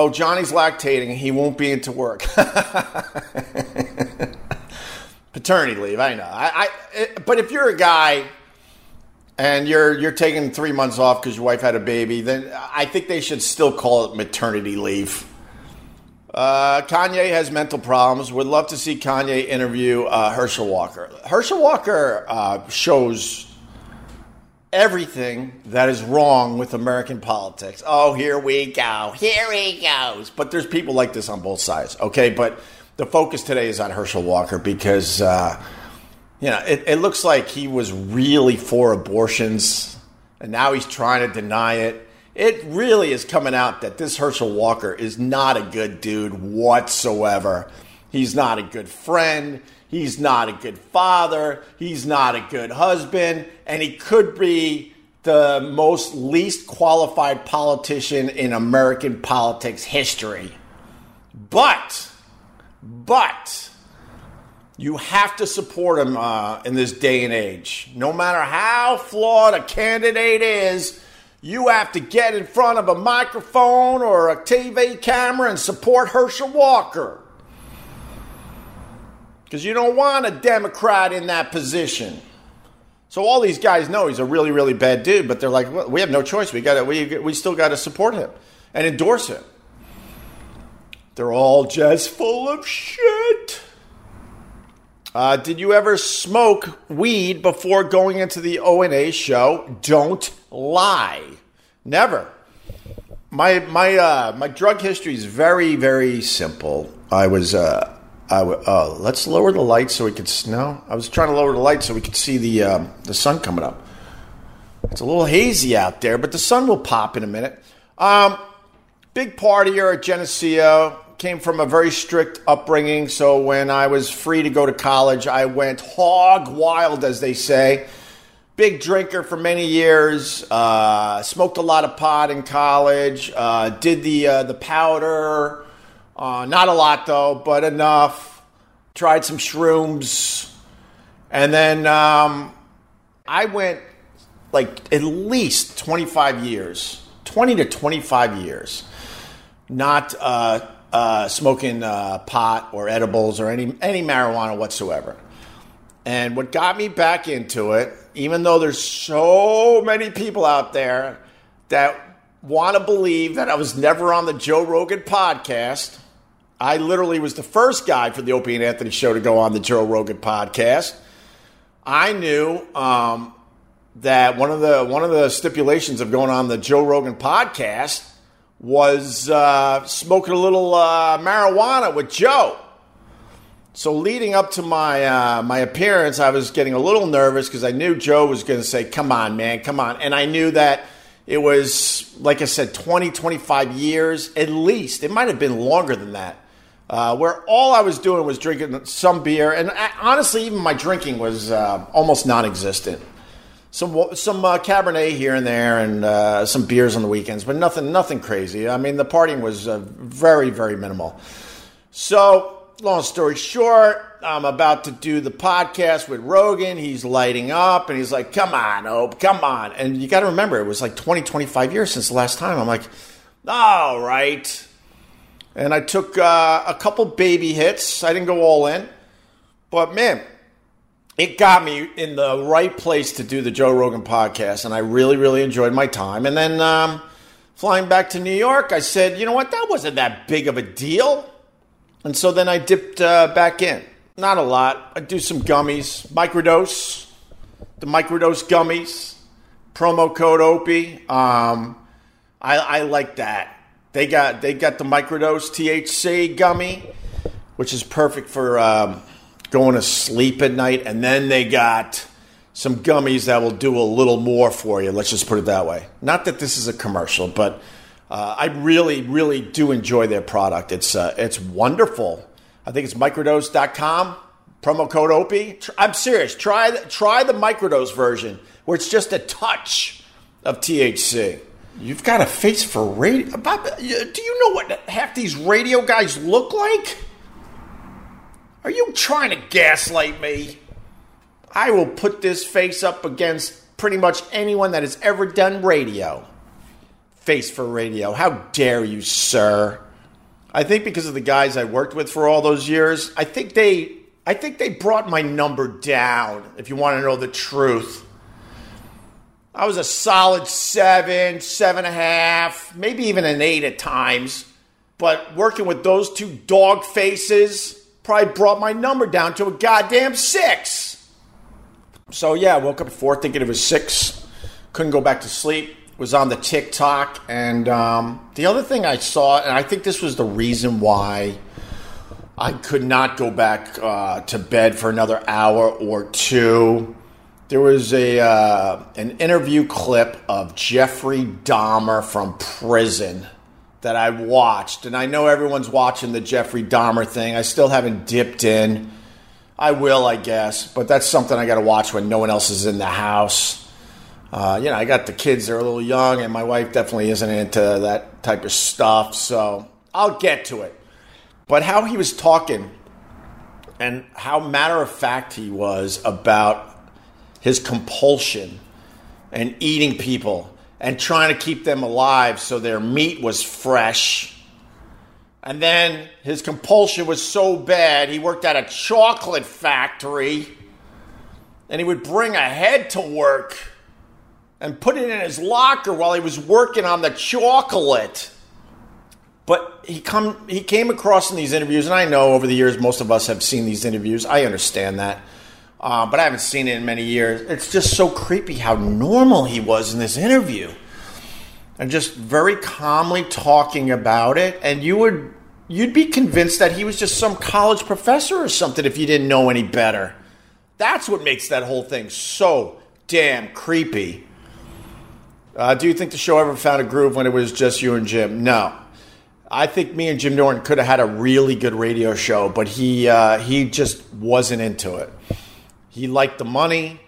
Oh, 0.00 0.08
Johnny's 0.08 0.52
lactating. 0.52 1.12
He 1.16 1.32
won't 1.32 1.58
be 1.58 1.72
into 1.72 1.90
work. 1.90 2.22
Paternity 5.32 5.80
leave. 5.80 5.98
I 5.98 6.14
know. 6.14 6.22
I, 6.22 6.68
I, 6.94 7.18
but 7.26 7.40
if 7.40 7.50
you're 7.50 7.68
a 7.68 7.76
guy 7.76 8.28
and 9.38 9.66
you're 9.66 9.98
you're 9.98 10.12
taking 10.12 10.52
three 10.52 10.70
months 10.70 11.00
off 11.00 11.20
because 11.20 11.34
your 11.34 11.44
wife 11.44 11.62
had 11.62 11.74
a 11.74 11.80
baby, 11.80 12.20
then 12.20 12.48
I 12.72 12.84
think 12.84 13.08
they 13.08 13.20
should 13.20 13.42
still 13.42 13.72
call 13.72 14.04
it 14.04 14.16
maternity 14.16 14.76
leave. 14.76 15.26
Uh, 16.32 16.82
Kanye 16.82 17.30
has 17.30 17.50
mental 17.50 17.80
problems. 17.80 18.32
Would 18.32 18.46
love 18.46 18.68
to 18.68 18.76
see 18.76 18.94
Kanye 18.94 19.48
interview 19.48 20.04
uh, 20.04 20.30
Herschel 20.30 20.68
Walker. 20.68 21.10
Herschel 21.26 21.60
Walker 21.60 22.24
uh, 22.28 22.68
shows 22.68 23.47
everything 24.72 25.60
that 25.66 25.88
is 25.88 26.02
wrong 26.02 26.58
with 26.58 26.74
American 26.74 27.20
politics. 27.20 27.82
Oh, 27.86 28.14
here 28.14 28.38
we 28.38 28.72
go. 28.72 29.12
Here 29.16 29.52
he 29.52 29.80
goes. 29.80 30.30
But 30.30 30.50
there's 30.50 30.66
people 30.66 30.94
like 30.94 31.12
this 31.12 31.28
on 31.28 31.40
both 31.40 31.60
sides, 31.60 31.96
okay? 32.00 32.30
But 32.30 32.60
the 32.96 33.06
focus 33.06 33.42
today 33.42 33.68
is 33.68 33.80
on 33.80 33.90
Herschel 33.90 34.22
Walker 34.22 34.58
because, 34.58 35.22
uh, 35.22 35.62
you 36.40 36.50
know, 36.50 36.58
it, 36.66 36.84
it 36.86 36.96
looks 36.96 37.24
like 37.24 37.48
he 37.48 37.66
was 37.68 37.92
really 37.92 38.56
for 38.56 38.92
abortions 38.92 39.96
and 40.40 40.52
now 40.52 40.72
he's 40.72 40.86
trying 40.86 41.26
to 41.26 41.32
deny 41.32 41.74
it. 41.74 42.08
It 42.34 42.62
really 42.66 43.12
is 43.12 43.24
coming 43.24 43.54
out 43.54 43.80
that 43.80 43.98
this 43.98 44.16
Herschel 44.16 44.54
Walker 44.54 44.92
is 44.92 45.18
not 45.18 45.56
a 45.56 45.62
good 45.62 46.00
dude 46.00 46.40
whatsoever. 46.40 47.70
He's 48.10 48.34
not 48.34 48.58
a 48.58 48.62
good 48.62 48.88
friend. 48.88 49.60
He's 49.88 50.18
not 50.18 50.48
a 50.48 50.52
good 50.52 50.78
father. 50.78 51.62
He's 51.78 52.06
not 52.06 52.36
a 52.36 52.46
good 52.50 52.70
husband. 52.70 53.46
And 53.66 53.82
he 53.82 53.96
could 53.96 54.38
be 54.38 54.92
the 55.22 55.66
most 55.72 56.14
least 56.14 56.66
qualified 56.66 57.46
politician 57.46 58.28
in 58.28 58.52
American 58.52 59.20
politics 59.20 59.84
history. 59.84 60.52
But, 61.50 62.10
but, 62.82 63.70
you 64.76 64.98
have 64.98 65.36
to 65.36 65.46
support 65.46 65.98
him 65.98 66.16
uh, 66.16 66.62
in 66.64 66.74
this 66.74 66.92
day 66.92 67.24
and 67.24 67.32
age. 67.32 67.90
No 67.94 68.12
matter 68.12 68.42
how 68.42 68.98
flawed 68.98 69.54
a 69.54 69.62
candidate 69.62 70.42
is, 70.42 71.02
you 71.40 71.68
have 71.68 71.92
to 71.92 72.00
get 72.00 72.34
in 72.34 72.46
front 72.46 72.78
of 72.78 72.88
a 72.88 72.94
microphone 72.94 74.02
or 74.02 74.28
a 74.28 74.36
TV 74.36 75.00
camera 75.00 75.48
and 75.48 75.58
support 75.58 76.10
Herschel 76.10 76.48
Walker 76.48 77.20
because 79.48 79.64
you 79.64 79.72
don't 79.72 79.96
want 79.96 80.26
a 80.26 80.30
Democrat 80.30 81.10
in 81.10 81.28
that 81.28 81.50
position. 81.50 82.20
So 83.08 83.24
all 83.24 83.40
these 83.40 83.58
guys 83.58 83.88
know 83.88 84.06
he's 84.06 84.18
a 84.18 84.24
really, 84.26 84.50
really 84.50 84.74
bad 84.74 85.02
dude, 85.02 85.26
but 85.26 85.40
they're 85.40 85.48
like, 85.48 85.72
well, 85.72 85.88
we 85.88 86.02
have 86.02 86.10
no 86.10 86.20
choice. 86.22 86.52
We 86.52 86.60
got 86.60 86.86
we 86.86 87.16
we 87.18 87.32
still 87.32 87.54
got 87.54 87.68
to 87.68 87.76
support 87.76 88.14
him. 88.14 88.30
and 88.74 88.86
endorse 88.86 89.28
him. 89.28 89.42
They're 91.14 91.32
all 91.32 91.64
just 91.64 92.10
full 92.10 92.48
of 92.48 92.66
shit. 92.66 93.62
Uh, 95.14 95.36
did 95.36 95.58
you 95.58 95.72
ever 95.72 95.96
smoke 95.96 96.78
weed 96.90 97.40
before 97.40 97.82
going 97.82 98.18
into 98.18 98.40
the 98.40 98.58
O&A 98.58 99.10
show? 99.10 99.78
Don't 99.80 100.30
lie. 100.50 101.24
Never. 101.84 102.30
My 103.30 103.60
my 103.60 103.96
uh, 103.96 104.34
my 104.36 104.48
drug 104.48 104.82
history 104.82 105.14
is 105.14 105.24
very 105.24 105.76
very 105.76 106.20
simple. 106.20 106.92
I 107.10 107.26
was 107.26 107.54
uh, 107.54 107.97
I 108.30 108.40
w- 108.40 108.62
uh, 108.66 108.94
let's 108.98 109.26
lower 109.26 109.52
the 109.52 109.60
light 109.62 109.90
so 109.90 110.04
we 110.04 110.12
could 110.12 110.28
snow. 110.28 110.82
I 110.88 110.94
was 110.94 111.08
trying 111.08 111.28
to 111.28 111.34
lower 111.34 111.52
the 111.52 111.58
light 111.58 111.82
so 111.82 111.94
we 111.94 112.00
could 112.00 112.16
see 112.16 112.36
the 112.36 112.62
um, 112.64 112.92
the 113.04 113.14
sun 113.14 113.40
coming 113.40 113.64
up. 113.64 113.82
It's 114.90 115.00
a 115.00 115.04
little 115.04 115.24
hazy 115.24 115.76
out 115.76 116.00
there, 116.00 116.18
but 116.18 116.32
the 116.32 116.38
sun 116.38 116.66
will 116.66 116.78
pop 116.78 117.16
in 117.16 117.24
a 117.24 117.26
minute. 117.26 117.62
Um, 117.96 118.38
big 119.14 119.36
partier 119.36 119.94
at 119.94 120.02
Geneseo. 120.02 121.04
Came 121.18 121.40
from 121.40 121.58
a 121.58 121.66
very 121.66 121.90
strict 121.90 122.40
upbringing, 122.46 123.08
so 123.08 123.40
when 123.40 123.70
I 123.70 123.88
was 123.88 124.08
free 124.08 124.44
to 124.44 124.50
go 124.50 124.66
to 124.66 124.72
college, 124.72 125.26
I 125.26 125.46
went 125.46 125.80
hog 125.80 126.46
wild, 126.48 127.04
as 127.04 127.20
they 127.20 127.34
say. 127.34 127.88
Big 128.54 128.80
drinker 128.80 129.24
for 129.24 129.36
many 129.36 129.66
years. 129.66 130.44
Uh, 130.48 131.20
smoked 131.22 131.56
a 131.56 131.62
lot 131.62 131.84
of 131.84 131.96
pot 131.96 132.30
in 132.30 132.44
college. 132.44 133.32
Uh, 133.34 133.70
did 133.70 134.04
the 134.04 134.28
uh, 134.28 134.42
the 134.44 134.54
powder. 134.54 135.64
Uh, 136.18 136.46
not 136.46 136.68
a 136.68 136.72
lot 136.72 137.06
though, 137.06 137.40
but 137.44 137.62
enough. 137.62 138.42
Tried 138.94 139.24
some 139.24 139.38
shrooms, 139.38 140.52
and 141.30 141.54
then 141.54 141.86
um, 141.86 142.52
I 143.28 143.44
went 143.44 143.80
like 144.50 144.92
at 144.92 145.04
least 145.04 145.78
25 145.78 146.44
years, 146.44 147.06
20 147.24 147.54
to 147.56 147.64
25 147.64 148.38
years, 148.38 148.82
not 149.68 150.16
uh, 150.18 150.66
uh, 150.92 151.28
smoking 151.28 151.84
uh, 151.84 152.18
pot 152.18 152.70
or 152.72 152.88
edibles 152.88 153.38
or 153.38 153.50
any 153.50 153.76
any 153.80 154.02
marijuana 154.02 154.58
whatsoever. 154.58 155.16
And 156.04 156.34
what 156.34 156.50
got 156.50 156.76
me 156.76 156.88
back 156.88 157.28
into 157.28 157.72
it, 157.72 157.92
even 158.14 158.42
though 158.42 158.58
there's 158.58 158.82
so 158.82 159.82
many 159.82 160.10
people 160.10 160.44
out 160.44 160.72
there 160.72 161.20
that 161.68 162.18
want 162.42 162.76
to 162.76 162.82
believe 162.82 163.36
that 163.36 163.48
I 163.48 163.54
was 163.54 163.76
never 163.76 164.12
on 164.12 164.26
the 164.26 164.32
Joe 164.32 164.64
Rogan 164.64 165.00
podcast, 165.00 165.98
I 166.60 166.78
literally 166.78 167.20
was 167.20 167.34
the 167.34 167.44
first 167.44 167.86
guy 167.86 168.10
for 168.10 168.20
the 168.20 168.32
Opie 168.32 168.56
and 168.56 168.64
Anthony 168.64 168.90
show 168.90 169.14
to 169.14 169.20
go 169.20 169.38
on 169.38 169.52
the 169.52 169.60
Joe 169.60 169.86
Rogan 169.86 170.16
podcast. 170.16 170.96
I 171.86 172.12
knew 172.12 172.66
um, 172.74 173.32
that 173.96 174.36
one 174.36 174.50
of 174.50 174.60
the 174.60 174.84
one 174.84 175.04
of 175.04 175.10
the 175.10 175.28
stipulations 175.28 176.00
of 176.00 176.10
going 176.10 176.30
on 176.30 176.48
the 176.48 176.58
Joe 176.58 176.84
Rogan 176.84 177.14
podcast 177.14 178.04
was 178.58 179.30
uh, 179.30 179.86
smoking 179.86 180.34
a 180.34 180.36
little 180.36 180.74
uh, 180.74 181.18
marijuana 181.18 181.94
with 181.94 182.10
Joe. 182.10 182.58
So 183.74 183.94
leading 183.94 184.34
up 184.34 184.50
to 184.52 184.62
my 184.62 185.06
uh, 185.06 185.42
my 185.44 185.60
appearance, 185.60 186.18
I 186.18 186.30
was 186.30 186.50
getting 186.50 186.74
a 186.74 186.80
little 186.80 187.06
nervous 187.06 187.46
because 187.46 187.62
I 187.62 187.70
knew 187.70 187.94
Joe 187.94 188.26
was 188.26 188.42
going 188.42 188.58
to 188.58 188.66
say, 188.66 188.82
"Come 188.82 189.12
on, 189.12 189.36
man, 189.36 189.60
come 189.60 189.78
on," 189.78 190.00
and 190.02 190.12
I 190.12 190.24
knew 190.24 190.50
that 190.50 190.86
it 191.24 191.38
was 191.38 192.12
like 192.18 192.42
I 192.42 192.46
said, 192.46 192.74
20, 192.74 193.12
25 193.12 193.74
years 193.74 194.34
at 194.34 194.48
least. 194.48 195.04
It 195.04 195.12
might 195.12 195.28
have 195.28 195.38
been 195.38 195.60
longer 195.60 195.94
than 195.94 196.14
that. 196.14 196.36
Uh, 196.90 197.16
where 197.16 197.42
all 197.46 197.74
I 197.74 197.82
was 197.82 197.98
doing 197.98 198.24
was 198.24 198.38
drinking 198.38 198.86
some 198.86 199.22
beer, 199.22 199.52
and 199.52 199.70
I, 199.70 199.90
honestly, 200.00 200.46
even 200.46 200.58
my 200.58 200.72
drinking 200.72 201.18
was 201.18 201.50
uh, 201.50 201.84
almost 201.92 202.26
non-existent 202.26 203.02
some 203.70 204.14
some 204.14 204.44
uh, 204.44 204.58
Cabernet 204.58 205.12
here 205.12 205.34
and 205.34 205.46
there, 205.46 205.78
and 205.78 206.04
uh, 206.04 206.46
some 206.46 206.66
beers 206.66 206.96
on 206.96 207.02
the 207.02 207.08
weekends, 207.08 207.44
but 207.44 207.56
nothing 207.56 207.92
nothing 207.92 208.20
crazy. 208.20 208.68
I 208.68 208.76
mean, 208.76 208.96
the 208.96 209.04
partying 209.04 209.40
was 209.40 209.68
uh, 209.68 209.78
very 209.78 210.50
very 210.50 210.76
minimal. 210.76 211.18
So, 211.90 212.62
long 212.80 213.02
story 213.02 213.36
short, 213.36 214.18
I'm 214.22 214.44
about 214.44 214.84
to 214.84 214.90
do 214.90 215.20
the 215.20 215.30
podcast 215.30 216.08
with 216.08 216.20
Rogan. 216.20 216.78
He's 216.78 217.04
lighting 217.04 217.50
up, 217.50 217.90
and 217.90 217.98
he's 217.98 218.10
like, 218.12 218.32
"Come 218.32 218.54
on, 218.54 218.86
Ope, 218.86 219.20
come 219.20 219.44
on!" 219.44 219.72
And 219.72 220.00
you 220.00 220.08
got 220.08 220.20
to 220.20 220.26
remember, 220.26 220.58
it 220.58 220.66
was 220.66 220.80
like 220.80 220.96
20, 220.96 221.22
25 221.22 221.72
years 221.72 221.90
since 221.90 222.08
the 222.08 222.14
last 222.14 222.38
time. 222.38 222.58
I'm 222.58 222.66
like, 222.66 222.82
"All 223.46 224.00
right." 224.00 224.67
And 225.58 225.74
I 225.74 225.80
took 225.80 226.16
uh, 226.16 226.64
a 226.66 226.74
couple 226.74 227.04
baby 227.04 227.52
hits. 227.52 228.02
I 228.02 228.14
didn't 228.14 228.26
go 228.26 228.40
all 228.40 228.66
in, 228.66 228.88
but 229.70 229.94
man 229.94 230.22
it 231.18 231.36
got 231.36 231.64
me 231.64 231.90
in 231.96 232.14
the 232.14 232.44
right 232.44 232.74
place 232.74 233.14
to 233.14 233.24
do 233.24 233.42
the 233.42 233.50
Joe 233.50 233.72
Rogan 233.72 234.02
podcast, 234.02 234.64
and 234.64 234.72
I 234.72 234.78
really, 234.78 235.16
really 235.16 235.42
enjoyed 235.42 235.74
my 235.74 235.88
time. 235.88 236.26
And 236.26 236.36
then 236.36 236.60
um, 236.60 237.02
flying 237.56 237.88
back 237.88 238.10
to 238.10 238.20
New 238.20 238.32
York, 238.32 238.70
I 238.70 238.78
said, 238.78 239.18
you 239.18 239.26
know 239.26 239.32
what, 239.32 239.50
that 239.50 239.66
wasn't 239.68 239.96
that 239.96 240.28
big 240.28 240.46
of 240.46 240.56
a 240.56 240.62
deal. 240.62 241.28
And 242.04 242.16
so 242.16 242.30
then 242.30 242.48
I 242.48 242.58
dipped 242.58 243.00
uh, 243.00 243.34
back 243.34 243.62
in. 243.62 243.82
Not 244.16 244.38
a 244.38 244.42
lot. 244.42 244.92
I 244.94 245.00
do 245.00 245.18
some 245.18 245.42
gummies, 245.42 246.06
microdose, 246.06 247.10
the 247.80 247.86
microdose 247.86 248.44
gummies, 248.44 249.16
promo 249.74 250.14
code 250.14 250.40
Opie. 250.40 251.04
Um, 251.08 251.84
I, 252.40 252.58
I 252.58 252.82
like 252.82 253.16
that. 253.16 253.57
They 253.92 254.06
got 254.06 254.42
they 254.42 254.54
got 254.54 254.78
the 254.78 254.84
microdose 254.84 255.50
THC 255.50 256.36
gummy, 256.36 256.84
which 257.56 257.72
is 257.72 257.82
perfect 257.82 258.28
for. 258.28 258.58
Um, 258.58 259.02
going 259.50 259.74
to 259.74 259.82
sleep 259.82 260.42
at 260.42 260.52
night, 260.52 260.82
and 260.86 261.02
then 261.02 261.28
they 261.28 261.44
got 261.44 262.06
some 262.52 262.76
gummies 262.76 263.26
that 263.26 263.40
will 263.42 263.50
do 263.50 263.78
a 263.78 263.82
little 263.82 264.18
more 264.18 264.50
for 264.50 264.82
you. 264.82 264.92
Let's 264.92 265.10
just 265.10 265.26
put 265.26 265.38
it 265.38 265.44
that 265.46 265.66
way. 265.66 265.86
Not 266.02 266.24
that 266.24 266.38
this 266.38 266.58
is 266.58 266.68
a 266.68 266.72
commercial, 266.72 267.28
but 267.28 267.62
uh, 268.10 268.34
I 268.38 268.46
really, 268.46 269.02
really 269.02 269.40
do 269.40 269.70
enjoy 269.70 270.06
their 270.06 270.22
product. 270.22 270.72
It's 270.72 270.94
uh, 270.94 271.14
it's 271.16 271.40
wonderful. 271.40 272.28
I 272.66 272.72
think 272.72 272.84
it's 272.84 272.94
microdose.com. 272.94 274.16
Promo 274.60 274.90
code 274.90 275.12
Opie. 275.12 275.60
I'm 275.78 275.94
serious. 275.94 276.34
Try 276.34 276.70
try 276.88 277.22
the 277.22 277.32
microdose 277.32 277.94
version 277.94 278.40
where 278.64 278.74
it's 278.74 278.90
just 278.90 279.12
a 279.12 279.18
touch 279.18 280.02
of 280.44 280.60
THC. 280.60 281.40
You've 281.80 282.02
got 282.02 282.20
a 282.20 282.26
face 282.26 282.64
for 282.64 282.84
radio. 282.84 283.36
Bob, 283.36 283.64
Do 283.78 283.84
you 283.84 284.40
know 284.40 284.54
what 284.54 284.80
half 284.88 285.14
these 285.14 285.36
radio 285.36 285.82
guys 285.82 286.16
look 286.22 286.52
like? 286.52 286.96
Are 288.64 288.70
you 288.70 288.92
trying 288.92 289.30
to 289.30 289.36
gaslight 289.48 290.20
me? 290.20 290.58
I 291.52 291.70
will 291.70 291.86
put 291.86 292.20
this 292.20 292.44
face 292.44 292.82
up 292.82 293.04
against 293.04 293.76
pretty 293.76 293.96
much 293.96 294.22
anyone 294.32 294.72
that 294.72 294.82
has 294.82 294.98
ever 295.02 295.24
done 295.24 295.62
radio. 295.62 296.26
Face 297.16 297.50
for 297.50 297.64
radio. 297.64 298.12
How 298.12 298.30
dare 298.52 298.84
you, 298.84 299.00
sir? 299.00 299.80
I 300.52 300.64
think 300.64 300.84
because 300.84 301.06
of 301.06 301.14
the 301.14 301.20
guys 301.20 301.56
I 301.56 301.64
worked 301.64 301.94
with 301.94 302.10
for 302.10 302.26
all 302.26 302.42
those 302.42 302.68
years, 302.68 303.12
I 303.16 303.24
think 303.24 303.54
they 303.54 303.92
I 304.26 304.34
think 304.34 304.58
they 304.58 304.68
brought 304.70 305.08
my 305.08 305.22
number 305.22 305.68
down, 305.68 306.44
if 306.58 306.68
you 306.68 306.76
want 306.76 306.98
to 306.98 307.02
know 307.02 307.16
the 307.16 307.28
truth. 307.28 308.04
I 309.58 309.66
was 309.66 309.76
a 309.76 309.82
solid 309.82 310.46
seven, 310.46 311.40
seven 311.40 311.84
and 311.84 311.92
a 311.92 311.96
half, 311.96 312.76
maybe 312.76 313.06
even 313.06 313.24
an 313.24 313.42
eight 313.42 313.64
at 313.64 313.76
times. 313.76 314.44
But 314.98 315.34
working 315.34 315.66
with 315.66 315.82
those 315.82 316.12
two 316.12 316.32
dog 316.46 316.84
faces, 316.84 317.72
probably 318.04 318.32
brought 318.34 318.60
my 318.60 318.72
number 318.72 319.04
down 319.04 319.34
to 319.34 319.46
a 319.46 319.50
goddamn 319.50 320.14
six. 320.14 321.10
So 322.12 322.34
yeah, 322.34 322.54
I 322.54 322.58
woke 322.58 322.80
up 322.80 322.86
at 322.86 322.92
four 322.92 323.20
thinking 323.20 323.42
it 323.42 323.48
was 323.48 323.62
six. 323.62 324.24
Couldn't 324.72 324.92
go 324.92 325.00
back 325.00 325.22
to 325.22 325.28
sleep. 325.28 325.74
Was 325.98 326.14
on 326.14 326.28
the 326.28 326.36
TikTok, 326.36 327.20
and 327.28 327.68
um, 327.68 328.30
the 328.36 328.46
other 328.46 328.62
thing 328.62 328.86
I 328.86 328.98
saw, 328.98 329.42
and 329.42 329.50
I 329.50 329.64
think 329.64 329.82
this 329.82 330.00
was 330.00 330.14
the 330.14 330.24
reason 330.24 330.78
why 330.78 331.36
I 332.38 332.52
could 332.52 332.84
not 332.84 333.16
go 333.16 333.32
back 333.32 333.76
uh, 333.82 334.20
to 334.20 334.38
bed 334.38 334.78
for 334.78 334.90
another 334.90 335.20
hour 335.26 335.68
or 335.68 336.04
two. 336.04 336.94
There 337.48 337.60
was 337.62 337.94
a 337.94 338.20
uh, 338.20 338.82
an 338.96 339.16
interview 339.18 339.66
clip 339.66 340.18
of 340.28 340.54
Jeffrey 340.54 341.24
Dahmer 341.24 342.04
from 342.04 342.36
prison 342.36 343.26
that 343.80 343.96
I 343.96 344.10
watched, 344.10 344.84
and 344.84 344.94
I 344.94 345.06
know 345.06 345.28
everyone's 345.28 345.70
watching 345.70 346.12
the 346.12 346.20
Jeffrey 346.20 346.62
Dahmer 346.62 347.06
thing. 347.06 347.34
I 347.34 347.40
still 347.40 347.68
haven't 347.68 348.06
dipped 348.06 348.44
in. 348.44 348.90
I 349.58 349.70
will, 349.70 350.04
I 350.04 350.16
guess, 350.16 350.70
but 350.70 350.88
that's 350.88 351.06
something 351.06 351.38
I 351.38 351.46
got 351.46 351.54
to 351.54 351.62
watch 351.62 351.94
when 351.94 352.10
no 352.10 352.18
one 352.18 352.28
else 352.28 352.50
is 352.50 352.66
in 352.66 352.76
the 352.76 352.84
house. 352.84 353.66
Uh, 354.30 354.60
you 354.62 354.68
know, 354.68 354.76
I 354.76 354.84
got 354.84 355.06
the 355.06 355.14
kids; 355.14 355.46
they're 355.46 355.58
a 355.58 355.62
little 355.62 355.80
young, 355.80 356.20
and 356.20 356.30
my 356.30 356.44
wife 356.44 356.72
definitely 356.74 357.08
isn't 357.08 357.30
into 357.30 357.60
that 357.60 358.22
type 358.22 358.44
of 358.44 358.52
stuff. 358.52 359.14
So 359.14 359.66
I'll 359.94 360.18
get 360.18 360.44
to 360.46 360.60
it. 360.60 360.78
But 361.46 361.62
how 361.62 361.86
he 361.86 361.96
was 361.96 362.12
talking, 362.12 362.70
and 363.80 364.04
how 364.12 364.38
matter 364.38 364.82
of 364.82 364.90
fact 364.90 365.32
he 365.32 365.48
was 365.48 366.02
about 366.04 366.77
his 367.40 367.58
compulsion 367.58 368.58
and 369.32 369.54
eating 369.60 369.98
people 369.98 370.54
and 370.80 370.98
trying 370.98 371.34
to 371.34 371.40
keep 371.40 371.64
them 371.64 371.82
alive 371.82 372.40
so 372.40 372.58
their 372.58 372.80
meat 372.80 373.20
was 373.20 373.42
fresh. 373.42 374.36
And 375.42 375.62
then 375.62 376.08
his 376.22 376.42
compulsion 376.42 377.06
was 377.06 377.22
so 377.22 377.56
bad, 377.56 378.08
he 378.08 378.18
worked 378.18 378.44
at 378.44 378.56
a 378.56 378.68
chocolate 378.68 379.46
factory 379.46 380.48
and 381.68 381.80
he 381.80 381.84
would 381.84 382.02
bring 382.02 382.34
a 382.34 382.40
head 382.40 382.90
to 382.90 383.00
work 383.00 383.56
and 384.60 384.80
put 384.80 384.96
it 384.96 385.08
in 385.08 385.20
his 385.20 385.38
locker 385.38 385.92
while 385.92 386.14
he 386.14 386.20
was 386.20 386.38
working 386.38 386.84
on 386.84 387.02
the 387.02 387.10
chocolate. 387.10 388.30
But 389.46 389.84
he 389.86 390.00
come 390.00 390.46
he 390.48 390.60
came 390.60 390.90
across 390.90 391.30
in 391.30 391.36
these 391.36 391.52
interviews, 391.52 391.86
and 391.86 391.94
I 391.94 392.04
know 392.04 392.34
over 392.34 392.46
the 392.46 392.54
years 392.54 392.78
most 392.78 393.00
of 393.00 393.10
us 393.10 393.28
have 393.28 393.42
seen 393.42 393.64
these 393.64 393.84
interviews. 393.84 394.26
I 394.26 394.44
understand 394.44 394.98
that, 394.98 395.20
uh, 395.80 396.06
but 396.06 396.20
I 396.20 396.24
haven't 396.24 396.40
seen 396.40 396.68
it 396.68 396.76
in 396.76 396.84
many 396.84 397.04
years. 397.04 397.42
It's 397.42 397.70
just 397.70 397.96
so 397.96 398.08
creepy 398.08 398.54
how 398.54 398.74
normal 398.74 399.44
he 399.44 399.60
was 399.60 399.92
in 399.92 400.00
this 400.00 400.16
interview, 400.16 400.72
and 401.78 401.90
just 401.90 402.14
very 402.14 402.56
calmly 402.56 403.24
talking 403.24 403.90
about 403.90 404.38
it. 404.38 404.58
And 404.62 404.82
you 404.82 404.96
would 404.96 405.34
you'd 405.68 405.92
be 405.92 406.06
convinced 406.06 406.58
that 406.58 406.72
he 406.72 406.84
was 406.84 406.98
just 406.98 407.18
some 407.18 407.36
college 407.36 407.84
professor 407.84 408.36
or 408.36 408.48
something 408.48 408.84
if 408.84 408.98
you 408.98 409.06
didn't 409.06 409.28
know 409.28 409.50
any 409.50 409.62
better. 409.62 410.14
That's 410.78 411.08
what 411.08 411.22
makes 411.22 411.48
that 411.48 411.64
whole 411.64 411.82
thing 411.82 412.08
so 412.10 412.80
damn 413.06 413.48
creepy. 413.52 414.24
Uh, 415.56 415.74
do 415.74 415.88
you 415.88 415.94
think 415.94 416.12
the 416.12 416.18
show 416.18 416.38
ever 416.38 416.54
found 416.54 416.80
a 416.80 416.84
groove 416.84 417.16
when 417.16 417.26
it 417.26 417.32
was 417.32 417.50
just 417.50 417.82
you 417.82 417.94
and 417.96 418.06
Jim? 418.06 418.44
No. 418.44 418.72
I 419.50 419.66
think 419.66 419.94
me 419.94 420.08
and 420.08 420.20
Jim 420.20 420.36
Norton 420.36 420.62
could 420.62 420.78
have 420.78 420.86
had 420.86 421.00
a 421.00 421.06
really 421.06 421.56
good 421.56 421.74
radio 421.74 422.14
show, 422.14 422.48
but 422.48 422.68
he 422.68 423.08
uh, 423.08 423.38
he 423.38 423.68
just 423.68 424.04
wasn't 424.14 424.60
into 424.60 424.96
it. 424.96 425.10
He 425.98 426.06
liked 426.06 426.38
the 426.38 426.44
money. 426.44 427.00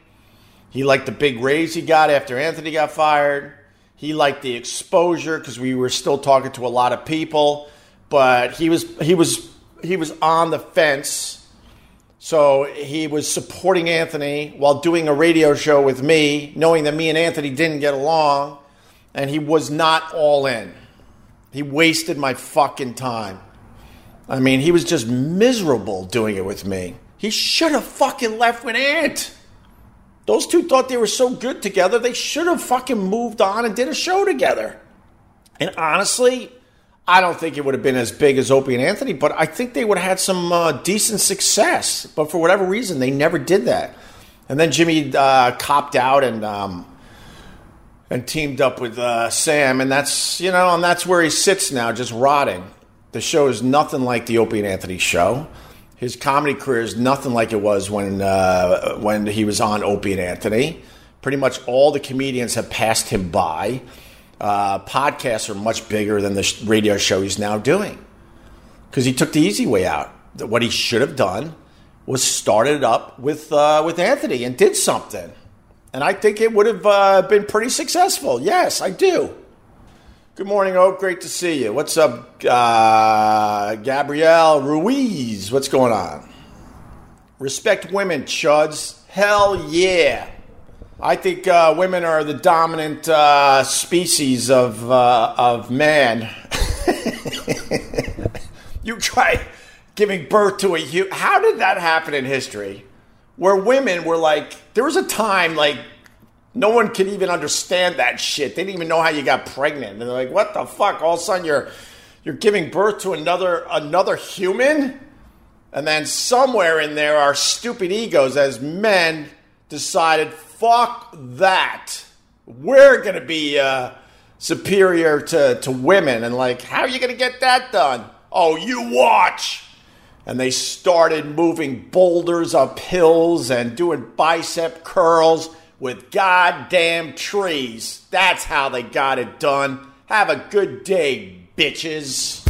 He 0.70 0.84
liked 0.84 1.06
the 1.06 1.12
big 1.12 1.40
raise 1.40 1.74
he 1.74 1.82
got 1.82 2.10
after 2.10 2.38
Anthony 2.38 2.72
got 2.72 2.92
fired. 2.92 3.54
He 3.96 4.14
liked 4.14 4.42
the 4.42 4.54
exposure 4.54 5.38
because 5.38 5.58
we 5.58 5.74
were 5.74 5.90
still 5.90 6.18
talking 6.18 6.52
to 6.52 6.66
a 6.66 6.68
lot 6.68 6.92
of 6.92 7.04
people, 7.04 7.68
but 8.08 8.52
he 8.52 8.70
was 8.70 8.84
he 9.00 9.14
was 9.14 9.48
he 9.82 9.96
was 9.96 10.12
on 10.22 10.50
the 10.50 10.58
fence 10.58 11.40
so 12.22 12.64
he 12.64 13.06
was 13.06 13.32
supporting 13.32 13.88
Anthony 13.88 14.54
while 14.58 14.80
doing 14.80 15.08
a 15.08 15.14
radio 15.14 15.54
show 15.54 15.80
with 15.80 16.02
me, 16.02 16.52
knowing 16.54 16.84
that 16.84 16.94
me 16.94 17.08
and 17.08 17.16
Anthony 17.16 17.48
didn't 17.48 17.80
get 17.80 17.94
along, 17.94 18.58
and 19.14 19.30
he 19.30 19.38
was 19.38 19.70
not 19.70 20.12
all 20.12 20.46
in. 20.46 20.74
He 21.50 21.62
wasted 21.62 22.18
my 22.18 22.34
fucking 22.34 22.94
time. 22.94 23.40
I 24.28 24.38
mean, 24.38 24.60
he 24.60 24.70
was 24.70 24.84
just 24.84 25.06
miserable 25.06 26.04
doing 26.04 26.36
it 26.36 26.44
with 26.44 26.66
me. 26.66 26.94
He 27.20 27.28
should 27.28 27.72
have 27.72 27.84
fucking 27.84 28.38
left 28.38 28.64
with 28.64 28.76
Ant. 28.76 29.30
Those 30.24 30.46
two 30.46 30.66
thought 30.66 30.88
they 30.88 30.96
were 30.96 31.06
so 31.06 31.28
good 31.28 31.60
together, 31.60 31.98
they 31.98 32.14
should 32.14 32.46
have 32.46 32.62
fucking 32.62 32.96
moved 32.96 33.42
on 33.42 33.66
and 33.66 33.76
did 33.76 33.88
a 33.88 33.94
show 33.94 34.24
together. 34.24 34.80
And 35.60 35.76
honestly, 35.76 36.50
I 37.06 37.20
don't 37.20 37.38
think 37.38 37.58
it 37.58 37.64
would 37.64 37.74
have 37.74 37.82
been 37.82 37.96
as 37.96 38.10
big 38.10 38.38
as 38.38 38.50
Opie 38.50 38.74
and 38.74 38.82
Anthony, 38.82 39.12
but 39.12 39.32
I 39.32 39.44
think 39.44 39.74
they 39.74 39.84
would 39.84 39.98
have 39.98 40.08
had 40.08 40.18
some 40.18 40.50
uh, 40.50 40.72
decent 40.72 41.20
success. 41.20 42.06
But 42.06 42.30
for 42.30 42.38
whatever 42.38 42.64
reason, 42.64 43.00
they 43.00 43.10
never 43.10 43.38
did 43.38 43.66
that. 43.66 43.94
And 44.48 44.58
then 44.58 44.72
Jimmy 44.72 45.14
uh, 45.14 45.56
copped 45.56 45.96
out 45.96 46.24
and 46.24 46.42
um, 46.42 46.86
and 48.08 48.26
teamed 48.26 48.62
up 48.62 48.80
with 48.80 48.98
uh, 48.98 49.28
Sam, 49.28 49.82
and 49.82 49.92
that's 49.92 50.40
you 50.40 50.52
know, 50.52 50.74
and 50.74 50.82
that's 50.82 51.04
where 51.04 51.20
he 51.20 51.28
sits 51.28 51.70
now, 51.70 51.92
just 51.92 52.12
rotting. 52.12 52.64
The 53.12 53.20
show 53.20 53.48
is 53.48 53.62
nothing 53.62 54.00
like 54.00 54.24
the 54.24 54.38
Opie 54.38 54.60
and 54.60 54.66
Anthony 54.66 54.96
show. 54.96 55.48
His 56.00 56.16
comedy 56.16 56.54
career 56.54 56.80
is 56.80 56.96
nothing 56.96 57.34
like 57.34 57.52
it 57.52 57.60
was 57.60 57.90
when 57.90 58.22
uh, 58.22 58.96
when 58.96 59.26
he 59.26 59.44
was 59.44 59.60
on 59.60 59.84
Opie 59.84 60.12
and 60.12 60.20
Anthony. 60.20 60.82
Pretty 61.20 61.36
much 61.36 61.60
all 61.66 61.92
the 61.92 62.00
comedians 62.00 62.54
have 62.54 62.70
passed 62.70 63.10
him 63.10 63.30
by 63.30 63.82
uh, 64.40 64.78
podcasts 64.78 65.50
are 65.50 65.54
much 65.54 65.86
bigger 65.90 66.22
than 66.22 66.32
the 66.32 66.62
radio 66.64 66.96
show 66.96 67.20
he's 67.20 67.38
now 67.38 67.58
doing 67.58 68.02
because 68.88 69.04
he 69.04 69.12
took 69.12 69.34
the 69.34 69.42
easy 69.42 69.66
way 69.66 69.86
out. 69.86 70.08
What 70.38 70.62
he 70.62 70.70
should 70.70 71.02
have 71.02 71.16
done 71.16 71.54
was 72.06 72.24
started 72.24 72.82
up 72.82 73.18
with 73.18 73.52
uh, 73.52 73.82
with 73.84 73.98
Anthony 73.98 74.44
and 74.44 74.56
did 74.56 74.76
something, 74.76 75.30
and 75.92 76.02
I 76.02 76.14
think 76.14 76.40
it 76.40 76.54
would 76.54 76.64
have 76.64 76.86
uh, 76.86 77.22
been 77.28 77.44
pretty 77.44 77.68
successful. 77.68 78.40
Yes, 78.40 78.80
I 78.80 78.88
do. 78.88 79.36
Good 80.36 80.46
morning, 80.46 80.76
Oak. 80.76 81.00
Great 81.00 81.22
to 81.22 81.28
see 81.28 81.64
you. 81.64 81.72
What's 81.72 81.96
up, 81.96 82.40
uh, 82.48 83.74
Gabrielle 83.74 84.62
Ruiz? 84.62 85.50
What's 85.50 85.66
going 85.66 85.92
on? 85.92 86.32
Respect 87.40 87.90
women, 87.90 88.22
chuds. 88.22 89.04
Hell 89.08 89.68
yeah. 89.70 90.30
I 91.00 91.16
think 91.16 91.48
uh, 91.48 91.74
women 91.76 92.04
are 92.04 92.22
the 92.22 92.34
dominant 92.34 93.08
uh, 93.08 93.64
species 93.64 94.52
of 94.52 94.88
uh, 94.88 95.34
of 95.36 95.68
man. 95.68 96.30
you 98.84 98.98
try 98.98 99.44
giving 99.96 100.28
birth 100.28 100.58
to 100.58 100.76
a 100.76 100.78
human. 100.78 101.12
How 101.12 101.40
did 101.40 101.58
that 101.58 101.78
happen 101.78 102.14
in 102.14 102.24
history? 102.24 102.86
Where 103.34 103.56
women 103.56 104.04
were 104.04 104.16
like, 104.16 104.54
there 104.74 104.84
was 104.84 104.94
a 104.94 105.04
time 105.04 105.56
like 105.56 105.78
no 106.54 106.70
one 106.70 106.92
could 106.92 107.06
even 107.08 107.28
understand 107.28 107.96
that 107.96 108.18
shit. 108.18 108.56
They 108.56 108.64
didn't 108.64 108.76
even 108.76 108.88
know 108.88 109.00
how 109.00 109.10
you 109.10 109.22
got 109.22 109.46
pregnant. 109.46 109.92
And 109.92 110.00
they're 110.00 110.08
like, 110.08 110.30
what 110.30 110.54
the 110.54 110.66
fuck? 110.66 111.02
All 111.02 111.14
of 111.14 111.20
a 111.20 111.22
sudden 111.22 111.44
you're 111.44 111.68
you're 112.24 112.34
giving 112.34 112.70
birth 112.70 113.02
to 113.02 113.12
another 113.12 113.66
another 113.70 114.16
human? 114.16 114.98
And 115.72 115.86
then 115.86 116.06
somewhere 116.06 116.80
in 116.80 116.96
there 116.96 117.16
our 117.16 117.34
stupid 117.34 117.92
egos 117.92 118.36
as 118.36 118.60
men 118.60 119.28
decided 119.68 120.32
fuck 120.32 121.14
that. 121.16 122.04
We're 122.46 123.00
to 123.14 123.24
be 123.24 123.58
uh, 123.58 123.92
superior 124.38 125.20
to, 125.20 125.60
to 125.60 125.70
women. 125.70 126.24
And 126.24 126.34
like, 126.34 126.62
how 126.62 126.80
are 126.80 126.88
you 126.88 126.98
to 127.12 127.16
get 127.16 127.40
that 127.40 127.70
done? 127.70 128.04
Oh, 128.32 128.56
you 128.56 128.90
watch. 128.90 129.64
And 130.26 130.38
they 130.38 130.50
started 130.50 131.26
moving 131.26 131.88
boulders 131.90 132.54
up 132.54 132.80
hills 132.80 133.50
and 133.50 133.76
doing 133.76 134.10
bicep 134.16 134.82
curls 134.82 135.54
with 135.80 136.10
goddamn 136.10 137.14
trees. 137.14 138.06
That's 138.10 138.44
how 138.44 138.68
they 138.68 138.82
got 138.82 139.18
it 139.18 139.40
done. 139.40 139.90
Have 140.06 140.28
a 140.28 140.46
good 140.50 140.84
day, 140.84 141.38
bitches. 141.56 142.49